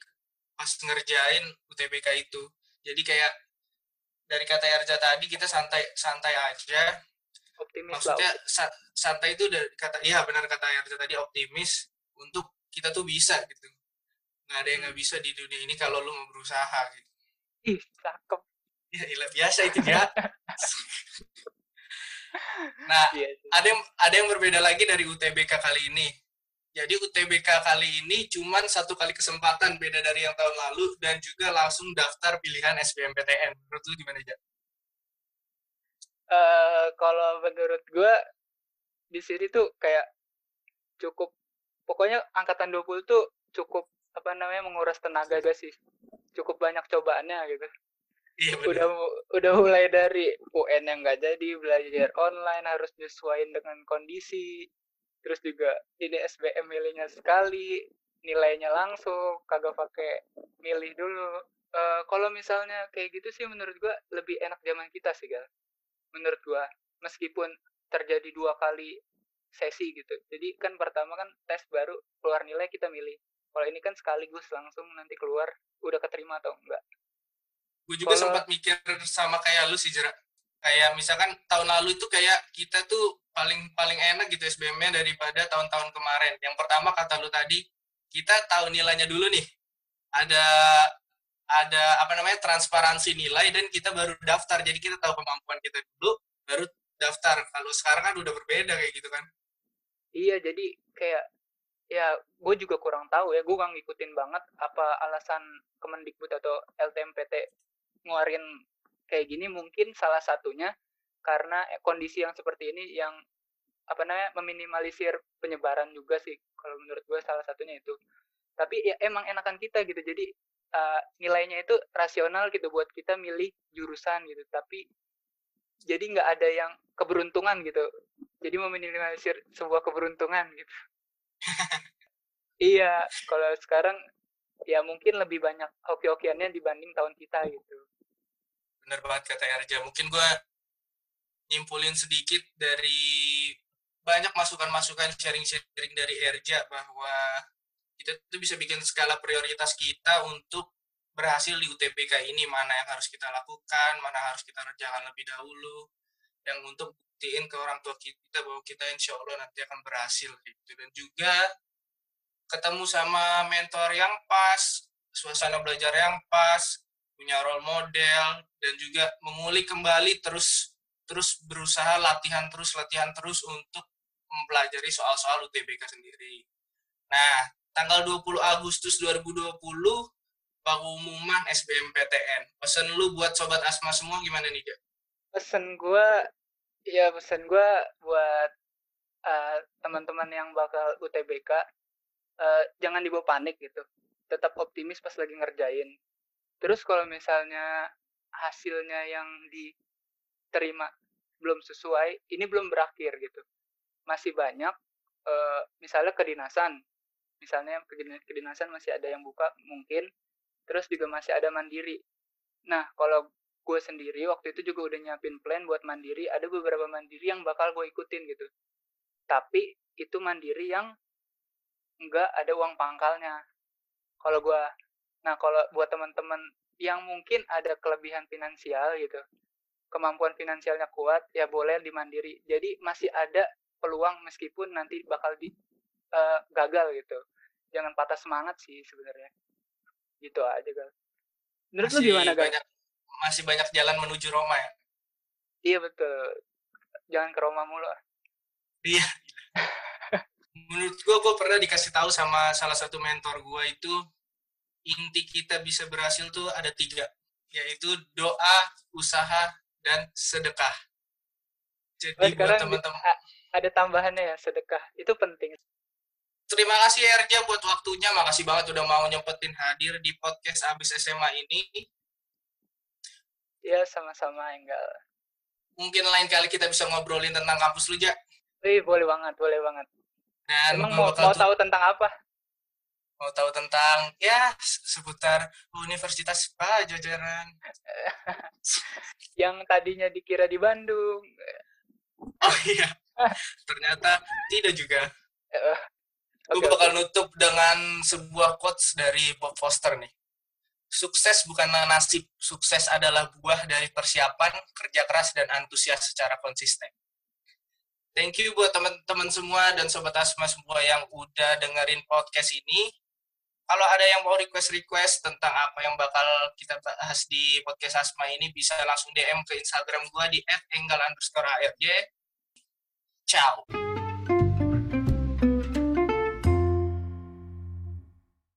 pas 0.52 0.68
ngerjain 0.68 1.56
UTBK 1.72 2.28
itu 2.28 2.42
jadi 2.86 3.02
kayak 3.02 3.32
dari 4.30 4.46
kata 4.46 4.66
Erja 4.66 4.94
tadi 4.98 5.26
kita 5.26 5.46
santai 5.50 5.82
santai 5.98 6.34
aja. 6.34 7.02
Optimis 7.56 7.90
maksudnya 7.98 8.30
sa 8.44 8.68
santai 8.92 9.34
itu 9.34 9.48
dari 9.50 9.66
kata 9.74 9.98
iya 10.06 10.22
benar 10.22 10.46
kata 10.46 10.66
Erja 10.86 10.94
tadi 10.94 11.18
optimis 11.18 11.90
untuk 12.14 12.62
kita 12.70 12.94
tuh 12.94 13.02
bisa 13.02 13.42
gitu. 13.42 13.66
Nggak 14.46 14.58
ada 14.62 14.70
yang 14.70 14.80
nggak 14.86 14.96
bisa 14.96 15.18
di 15.18 15.34
dunia 15.34 15.58
ini 15.66 15.74
kalau 15.74 15.98
lu 15.98 16.14
mau 16.14 16.26
berusaha 16.30 16.80
gitu. 16.94 17.12
Ih 17.74 17.80
cakep. 17.98 18.40
Ya 18.94 19.04
ilah 19.10 19.30
biasa 19.34 19.60
itu 19.66 19.82
ya 19.82 20.06
nah 22.90 23.06
iya 23.16 23.28
ada 23.52 23.66
yang 23.66 23.80
ada 23.98 24.14
yang 24.14 24.28
berbeda 24.30 24.60
lagi 24.62 24.84
dari 24.86 25.04
UTBK 25.04 25.52
kali 25.58 25.90
ini 25.90 26.06
jadi 26.76 26.92
UTBK 26.92 27.48
kali 27.64 28.04
ini 28.04 28.28
cuman 28.28 28.68
satu 28.68 28.92
kali 28.92 29.16
kesempatan 29.16 29.80
beda 29.80 30.04
dari 30.04 30.28
yang 30.28 30.36
tahun 30.36 30.52
lalu 30.52 30.92
dan 31.00 31.16
juga 31.24 31.48
langsung 31.48 31.88
daftar 31.96 32.36
pilihan 32.36 32.76
SBMPTN. 32.76 33.56
Menurut 33.56 33.84
lu 33.88 33.94
gimana 33.96 34.20
aja? 34.20 34.36
Uh, 36.28 36.86
kalau 37.00 37.40
menurut 37.40 37.80
gue 37.88 38.14
di 39.08 39.24
sini 39.24 39.48
tuh 39.48 39.72
kayak 39.80 40.04
cukup 41.00 41.32
pokoknya 41.88 42.20
angkatan 42.36 42.68
20 42.68 43.08
tuh 43.08 43.24
cukup 43.56 43.88
apa 44.12 44.36
namanya 44.36 44.66
menguras 44.66 45.00
tenaga 45.00 45.38
gak 45.38 45.56
sih 45.56 45.70
cukup 46.34 46.60
banyak 46.60 46.82
cobaannya 46.90 47.40
gitu 47.56 47.68
Iya, 48.36 48.68
udah 48.68 48.86
udah 49.32 49.52
mulai 49.56 49.88
dari 49.88 50.28
UN 50.52 50.84
yang 50.84 51.00
nggak 51.00 51.24
jadi 51.24 51.56
belajar 51.56 52.12
online 52.20 52.68
harus 52.68 52.92
nyesuaiin 53.00 53.48
dengan 53.48 53.80
kondisi 53.88 54.68
terus 55.26 55.42
juga 55.42 55.74
ini 55.98 56.22
SBM 56.22 56.70
milihnya 56.70 57.10
sekali 57.10 57.82
nilainya 58.22 58.70
langsung 58.70 59.42
kagak 59.50 59.74
pakai 59.74 60.22
milih 60.62 60.94
dulu. 60.94 61.42
Uh, 61.74 62.06
kalau 62.06 62.30
misalnya 62.30 62.86
kayak 62.94 63.10
gitu 63.10 63.34
sih 63.34 63.44
menurut 63.50 63.74
gua 63.82 63.90
lebih 64.14 64.38
enak 64.38 64.62
zaman 64.62 64.86
kita 64.94 65.10
sih 65.18 65.26
gal. 65.26 65.42
Menurut 66.14 66.38
gua 66.46 66.62
meskipun 67.02 67.50
terjadi 67.90 68.30
dua 68.30 68.54
kali 68.62 69.02
sesi 69.50 69.90
gitu. 69.98 70.14
Jadi 70.30 70.54
kan 70.62 70.78
pertama 70.78 71.18
kan 71.18 71.26
tes 71.50 71.66
baru 71.74 71.98
keluar 72.22 72.46
nilai 72.46 72.70
kita 72.70 72.86
milih. 72.86 73.18
Kalau 73.50 73.66
ini 73.66 73.82
kan 73.82 73.98
sekaligus 73.98 74.46
langsung 74.54 74.86
nanti 74.94 75.18
keluar 75.18 75.50
udah 75.82 75.98
keterima 75.98 76.38
atau 76.38 76.54
enggak. 76.62 76.86
Gue 77.86 77.98
juga 77.98 78.14
Kalo... 78.14 78.22
sempat 78.30 78.44
mikir 78.46 78.78
sama 79.02 79.42
kayak 79.42 79.74
lu 79.74 79.78
sih 79.78 79.90
Jera 79.90 80.14
kayak 80.66 80.98
misalkan 80.98 81.30
tahun 81.46 81.70
lalu 81.70 81.94
itu 81.94 82.10
kayak 82.10 82.50
kita 82.50 82.82
tuh 82.90 83.22
paling 83.30 83.70
paling 83.78 83.94
enak 83.94 84.26
gitu 84.34 84.42
SBM-nya 84.42 84.98
daripada 84.98 85.46
tahun-tahun 85.46 85.94
kemarin. 85.94 86.34
Yang 86.42 86.54
pertama 86.58 86.90
kata 86.90 87.22
lu 87.22 87.30
tadi 87.30 87.62
kita 88.10 88.34
tahu 88.50 88.74
nilainya 88.74 89.06
dulu 89.06 89.30
nih. 89.30 89.46
Ada 90.10 90.44
ada 91.46 91.84
apa 92.02 92.18
namanya 92.18 92.42
transparansi 92.42 93.14
nilai 93.14 93.54
dan 93.54 93.70
kita 93.70 93.94
baru 93.94 94.18
daftar. 94.26 94.66
Jadi 94.66 94.82
kita 94.82 94.98
tahu 94.98 95.14
kemampuan 95.14 95.62
kita 95.62 95.78
dulu 95.94 96.18
baru 96.42 96.66
daftar. 96.98 97.46
Kalau 97.46 97.70
sekarang 97.70 98.02
kan 98.10 98.14
udah 98.18 98.32
berbeda 98.34 98.74
kayak 98.74 98.92
gitu 98.98 99.06
kan. 99.06 99.22
Iya 100.10 100.42
jadi 100.42 100.66
kayak 100.98 101.24
ya 101.86 102.18
gue 102.18 102.54
juga 102.58 102.82
kurang 102.82 103.06
tahu 103.06 103.38
ya. 103.38 103.46
Gue 103.46 103.54
gak 103.54 103.70
ngikutin 103.70 104.10
banget 104.18 104.42
apa 104.58 104.86
alasan 105.06 105.42
Kemendikbud 105.78 106.34
atau 106.34 106.58
LTMPT 106.82 107.54
ngeluarin 108.02 108.42
kayak 109.06 109.26
gini 109.30 109.46
mungkin 109.46 109.94
salah 109.94 110.20
satunya 110.20 110.74
karena 111.22 111.62
kondisi 111.82 112.22
yang 112.22 112.30
seperti 112.34 112.70
ini 112.70 112.94
yang 112.94 113.14
apa 113.86 114.02
namanya 114.02 114.30
meminimalisir 114.38 115.14
penyebaran 115.38 115.90
juga 115.94 116.18
sih 116.18 116.34
kalau 116.58 116.74
menurut 116.82 117.02
gue 117.06 117.18
salah 117.22 117.42
satunya 117.46 117.78
itu. 117.78 117.94
Tapi 118.58 118.82
ya 118.82 118.94
emang 119.02 119.26
enakan 119.26 119.58
kita 119.58 119.82
gitu 119.86 120.00
jadi 120.02 120.32
uh, 120.74 121.00
nilainya 121.22 121.62
itu 121.62 121.74
rasional 121.94 122.50
gitu 122.50 122.70
buat 122.70 122.90
kita 122.94 123.14
milih 123.14 123.52
jurusan 123.74 124.26
gitu 124.26 124.42
tapi 124.48 124.88
jadi 125.86 126.02
nggak 126.02 126.28
ada 126.38 126.48
yang 126.50 126.72
keberuntungan 126.98 127.62
gitu. 127.62 127.84
Jadi 128.42 128.56
meminimalisir 128.58 129.36
sebuah 129.54 129.82
keberuntungan 129.86 130.50
gitu. 130.54 130.74
Iya 132.56 133.04
kalau 133.28 133.52
sekarang 133.60 134.00
ya 134.64 134.80
mungkin 134.80 135.20
lebih 135.20 135.44
banyak 135.44 135.68
hoki-hokiannya 135.84 136.56
dibanding 136.56 136.88
tahun 136.96 137.12
kita 137.20 137.44
gitu 137.52 137.76
bener 138.86 139.02
banget 139.02 139.34
kata 139.34 139.44
Erja. 139.60 139.82
Mungkin 139.82 140.06
gue 140.06 140.28
nyimpulin 141.50 141.98
sedikit 141.98 142.42
dari 142.54 143.50
banyak 144.06 144.30
masukan-masukan 144.30 145.18
sharing-sharing 145.18 145.92
dari 145.98 146.14
Erja 146.22 146.62
bahwa 146.70 147.42
kita 147.98 148.14
tuh 148.30 148.38
bisa 148.38 148.54
bikin 148.54 148.78
skala 148.86 149.18
prioritas 149.18 149.74
kita 149.74 150.22
untuk 150.30 150.70
berhasil 151.18 151.58
di 151.58 151.66
UTBK 151.66 152.30
ini. 152.30 152.46
Mana 152.46 152.70
yang 152.78 152.88
harus 152.94 153.10
kita 153.10 153.26
lakukan, 153.34 153.98
mana 153.98 154.30
harus 154.30 154.46
kita 154.46 154.62
kerjakan 154.62 155.02
lebih 155.10 155.26
dahulu, 155.26 155.90
yang 156.46 156.62
untuk 156.62 156.94
buktiin 156.94 157.50
ke 157.50 157.56
orang 157.58 157.82
tua 157.82 157.96
kita 157.98 158.38
bahwa 158.46 158.62
kita 158.62 158.84
insya 158.94 159.16
Allah 159.18 159.42
nanti 159.42 159.58
akan 159.66 159.80
berhasil 159.82 160.30
gitu. 160.30 160.70
Dan 160.78 160.88
juga 160.94 161.34
ketemu 162.46 162.84
sama 162.86 163.50
mentor 163.50 163.90
yang 163.96 164.14
pas, 164.30 164.86
suasana 165.10 165.58
belajar 165.64 165.90
yang 165.90 166.20
pas, 166.30 166.85
punya 167.16 167.40
role 167.42 167.64
model 167.64 168.44
dan 168.60 168.74
juga 168.76 169.08
mengulik 169.24 169.66
kembali 169.66 170.20
terus 170.20 170.76
terus 171.08 171.40
berusaha 171.48 171.96
latihan 171.98 172.46
terus 172.52 172.76
latihan 172.76 173.10
terus 173.16 173.40
untuk 173.46 173.84
mempelajari 174.26 174.90
soal-soal 174.90 175.48
UTBK 175.48 175.82
sendiri. 175.88 176.44
Nah, 177.08 177.38
tanggal 177.72 178.02
20 178.04 178.26
Agustus 178.42 178.98
2020 179.00 179.62
pengumuman 180.66 181.42
SBMPTN. 181.46 182.58
Pesan 182.58 182.90
lu 182.98 183.14
buat 183.14 183.32
sobat 183.38 183.62
Asma 183.62 183.94
semua 183.94 184.18
gimana 184.26 184.50
nih, 184.50 184.66
Jak? 184.66 184.78
Pesan 185.30 185.78
gue, 185.78 186.08
ya 186.90 187.14
pesan 187.14 187.46
gue 187.46 187.68
buat 188.02 188.50
uh, 189.22 189.56
teman-teman 189.86 190.26
yang 190.34 190.50
bakal 190.50 190.98
UTBK, 190.98 191.50
uh, 191.54 191.62
eh, 192.42 192.64
jangan 192.82 193.04
dibawa 193.04 193.22
panik 193.22 193.60
gitu. 193.62 193.84
Tetap 194.26 194.58
optimis 194.58 194.98
pas 194.98 195.14
lagi 195.14 195.38
ngerjain. 195.38 195.94
Terus 196.56 196.80
kalau 196.82 197.04
misalnya 197.04 197.90
hasilnya 198.32 199.08
yang 199.08 199.28
diterima 199.52 200.88
belum 201.40 201.60
sesuai, 201.60 202.32
ini 202.32 202.44
belum 202.48 202.72
berakhir 202.72 203.16
gitu. 203.20 203.42
Masih 204.08 204.32
banyak, 204.32 204.72
uh, 205.28 205.62
misalnya 205.82 206.16
kedinasan, 206.16 206.80
misalnya 207.40 207.82
kedinasan 208.24 208.72
masih 208.72 208.96
ada 208.96 209.12
yang 209.12 209.20
buka 209.20 209.52
mungkin, 209.68 210.08
terus 210.64 210.88
juga 210.88 211.06
masih 211.10 211.36
ada 211.36 211.52
mandiri. 211.52 212.00
Nah, 212.66 212.88
kalau 212.96 213.30
gue 213.66 213.80
sendiri 213.82 214.30
waktu 214.30 214.54
itu 214.54 214.72
juga 214.72 214.94
udah 214.94 214.98
nyiapin 215.02 215.42
plan 215.42 215.66
buat 215.66 215.82
mandiri, 215.82 216.30
ada 216.30 216.46
beberapa 216.46 216.86
mandiri 216.86 217.26
yang 217.28 217.42
bakal 217.42 217.74
gue 217.74 217.90
ikutin 217.90 218.22
gitu. 218.30 218.46
Tapi 219.26 219.74
itu 219.98 220.16
mandiri 220.22 220.70
yang 220.70 220.94
enggak 221.98 222.30
ada 222.36 222.52
uang 222.54 222.78
pangkalnya. 222.78 223.42
Kalau 224.22 224.38
gue 224.40 224.62
Nah, 225.26 225.34
kalau 225.42 225.58
buat 225.74 225.90
teman-teman 225.90 226.38
yang 226.78 227.02
mungkin 227.02 227.42
ada 227.50 227.74
kelebihan 227.82 228.22
finansial 228.30 228.94
gitu, 228.94 229.18
kemampuan 229.90 230.30
finansialnya 230.38 230.86
kuat, 230.94 231.26
ya 231.34 231.50
boleh 231.50 231.82
dimandiri. 231.82 232.46
Jadi 232.46 232.78
masih 232.78 233.10
ada 233.10 233.42
peluang 233.82 234.22
meskipun 234.22 234.70
nanti 234.70 235.02
bakal 235.10 235.34
di 235.42 235.50
uh, 236.14 236.38
gagal 236.54 236.94
gitu. 236.94 237.18
Jangan 237.74 237.90
patah 237.98 238.14
semangat 238.14 238.54
sih 238.62 238.86
sebenarnya. 238.86 239.34
Gitu 240.22 240.40
aja, 240.46 240.70
Gal. 240.70 240.90
Menurut 241.74 241.90
masih 241.90 241.98
lu 241.98 242.06
gimana, 242.06 242.30
Gal? 242.30 242.44
Banyak, 242.46 242.64
masih 243.26 243.42
banyak 243.42 243.68
jalan 243.74 243.96
menuju 244.06 244.26
Roma 244.30 244.54
ya? 244.54 244.70
Iya, 245.66 245.78
betul. 245.82 246.22
Jangan 247.10 247.30
ke 247.34 247.40
Roma 247.42 247.66
mulu. 247.66 247.90
Iya. 248.86 249.02
Menurut 250.70 250.98
gua, 251.02 251.18
gua 251.18 251.34
pernah 251.34 251.58
dikasih 251.58 251.90
tahu 251.90 252.14
sama 252.14 252.54
salah 252.54 252.78
satu 252.78 253.02
mentor 253.02 253.42
gua 253.42 253.66
itu 253.66 253.90
inti 254.86 255.26
kita 255.26 255.58
bisa 255.66 255.90
berhasil 255.90 256.30
tuh 256.30 256.46
ada 256.54 256.70
tiga, 256.70 257.02
yaitu 257.50 257.90
doa, 258.14 258.56
usaha, 258.94 259.50
dan 259.82 260.06
sedekah. 260.14 260.74
Jadi 261.98 262.14
oh, 262.22 262.30
buat 262.38 262.60
teman-teman 262.60 263.02
ada 263.56 263.68
tambahannya 263.72 264.20
ya 264.20 264.36
sedekah 264.36 264.82
itu 265.00 265.08
penting. 265.16 265.56
Terima 266.46 266.76
kasih 266.86 267.02
Erja 267.02 267.42
buat 267.48 267.58
waktunya, 267.58 268.06
makasih 268.14 268.46
banget 268.46 268.70
udah 268.70 268.84
mau 268.86 269.02
nyempetin 269.10 269.50
hadir 269.50 269.98
di 269.98 270.14
podcast 270.22 270.62
abis 270.70 270.94
SMA 271.02 271.42
ini. 271.42 271.90
Ya 273.66 273.82
sama-sama 273.82 274.54
Enggal. 274.54 274.86
Mungkin 275.74 276.06
lain 276.06 276.30
kali 276.30 276.46
kita 276.46 276.70
bisa 276.70 276.86
ngobrolin 276.86 277.34
tentang 277.34 277.58
kampus 277.58 277.90
lu, 277.90 277.98
Ja. 277.98 278.14
Wih, 278.62 278.80
boleh 278.86 279.04
banget, 279.04 279.34
boleh 279.34 279.58
banget. 279.58 279.86
Dan 280.46 280.78
Emang 280.78 280.94
mau, 280.94 281.10
mau 281.10 281.34
tahu 281.34 281.52
tentang 281.58 281.82
apa? 281.82 282.08
Mau 283.16 283.32
tahu 283.32 283.48
tentang 283.52 284.12
ya 284.20 284.52
seputar 284.60 285.48
Universitas 285.84 286.52
Pajajaran 286.56 287.48
yang 289.40 289.60
tadinya 289.64 290.08
dikira 290.12 290.44
di 290.44 290.60
Bandung. 290.60 291.24
Oh 292.16 292.56
iya, 292.68 292.88
ternyata 293.64 294.20
tidak 294.52 294.74
juga. 294.76 295.02
Uh, 296.46 296.60
Gue 296.62 296.68
bakal 296.70 296.94
nutup 296.94 297.32
dengan 297.34 297.98
sebuah 298.06 298.60
quotes 298.62 298.94
dari 298.94 299.34
Bob 299.40 299.58
Foster 299.58 299.98
nih. 299.98 300.12
sukses 300.86 301.42
bukanlah 301.48 301.88
nasib, 301.90 302.22
sukses 302.38 302.86
adalah 302.86 303.34
buah 303.42 303.66
dari 303.66 303.90
persiapan, 303.90 304.54
kerja 304.70 305.02
keras, 305.10 305.34
dan 305.34 305.50
antusias 305.50 306.06
secara 306.06 306.38
konsisten. 306.38 306.86
Thank 308.16 308.40
you 308.40 308.54
buat 308.56 308.72
teman-teman 308.72 309.28
semua 309.28 309.76
dan 309.76 309.92
sobat 309.92 310.16
Asma 310.16 310.48
semua 310.48 310.80
yang 310.80 311.04
udah 311.12 311.60
dengerin 311.60 312.00
podcast 312.08 312.48
ini. 312.54 312.94
Kalau 313.66 313.82
ada 313.82 314.06
yang 314.06 314.22
mau 314.22 314.38
request-request 314.38 315.26
tentang 315.26 315.50
apa 315.50 315.82
yang 315.82 315.98
bakal 315.98 316.54
kita 316.54 316.78
bahas 316.78 317.26
di 317.26 317.58
podcast 317.66 317.98
Asma 317.98 318.30
ini, 318.30 318.54
bisa 318.54 318.78
langsung 318.86 319.10
DM 319.10 319.42
ke 319.42 319.58
Instagram 319.58 320.06
gue 320.06 320.38
di 320.38 320.40
@enggal_arj. 320.46 321.84
Ciao. 323.26 323.85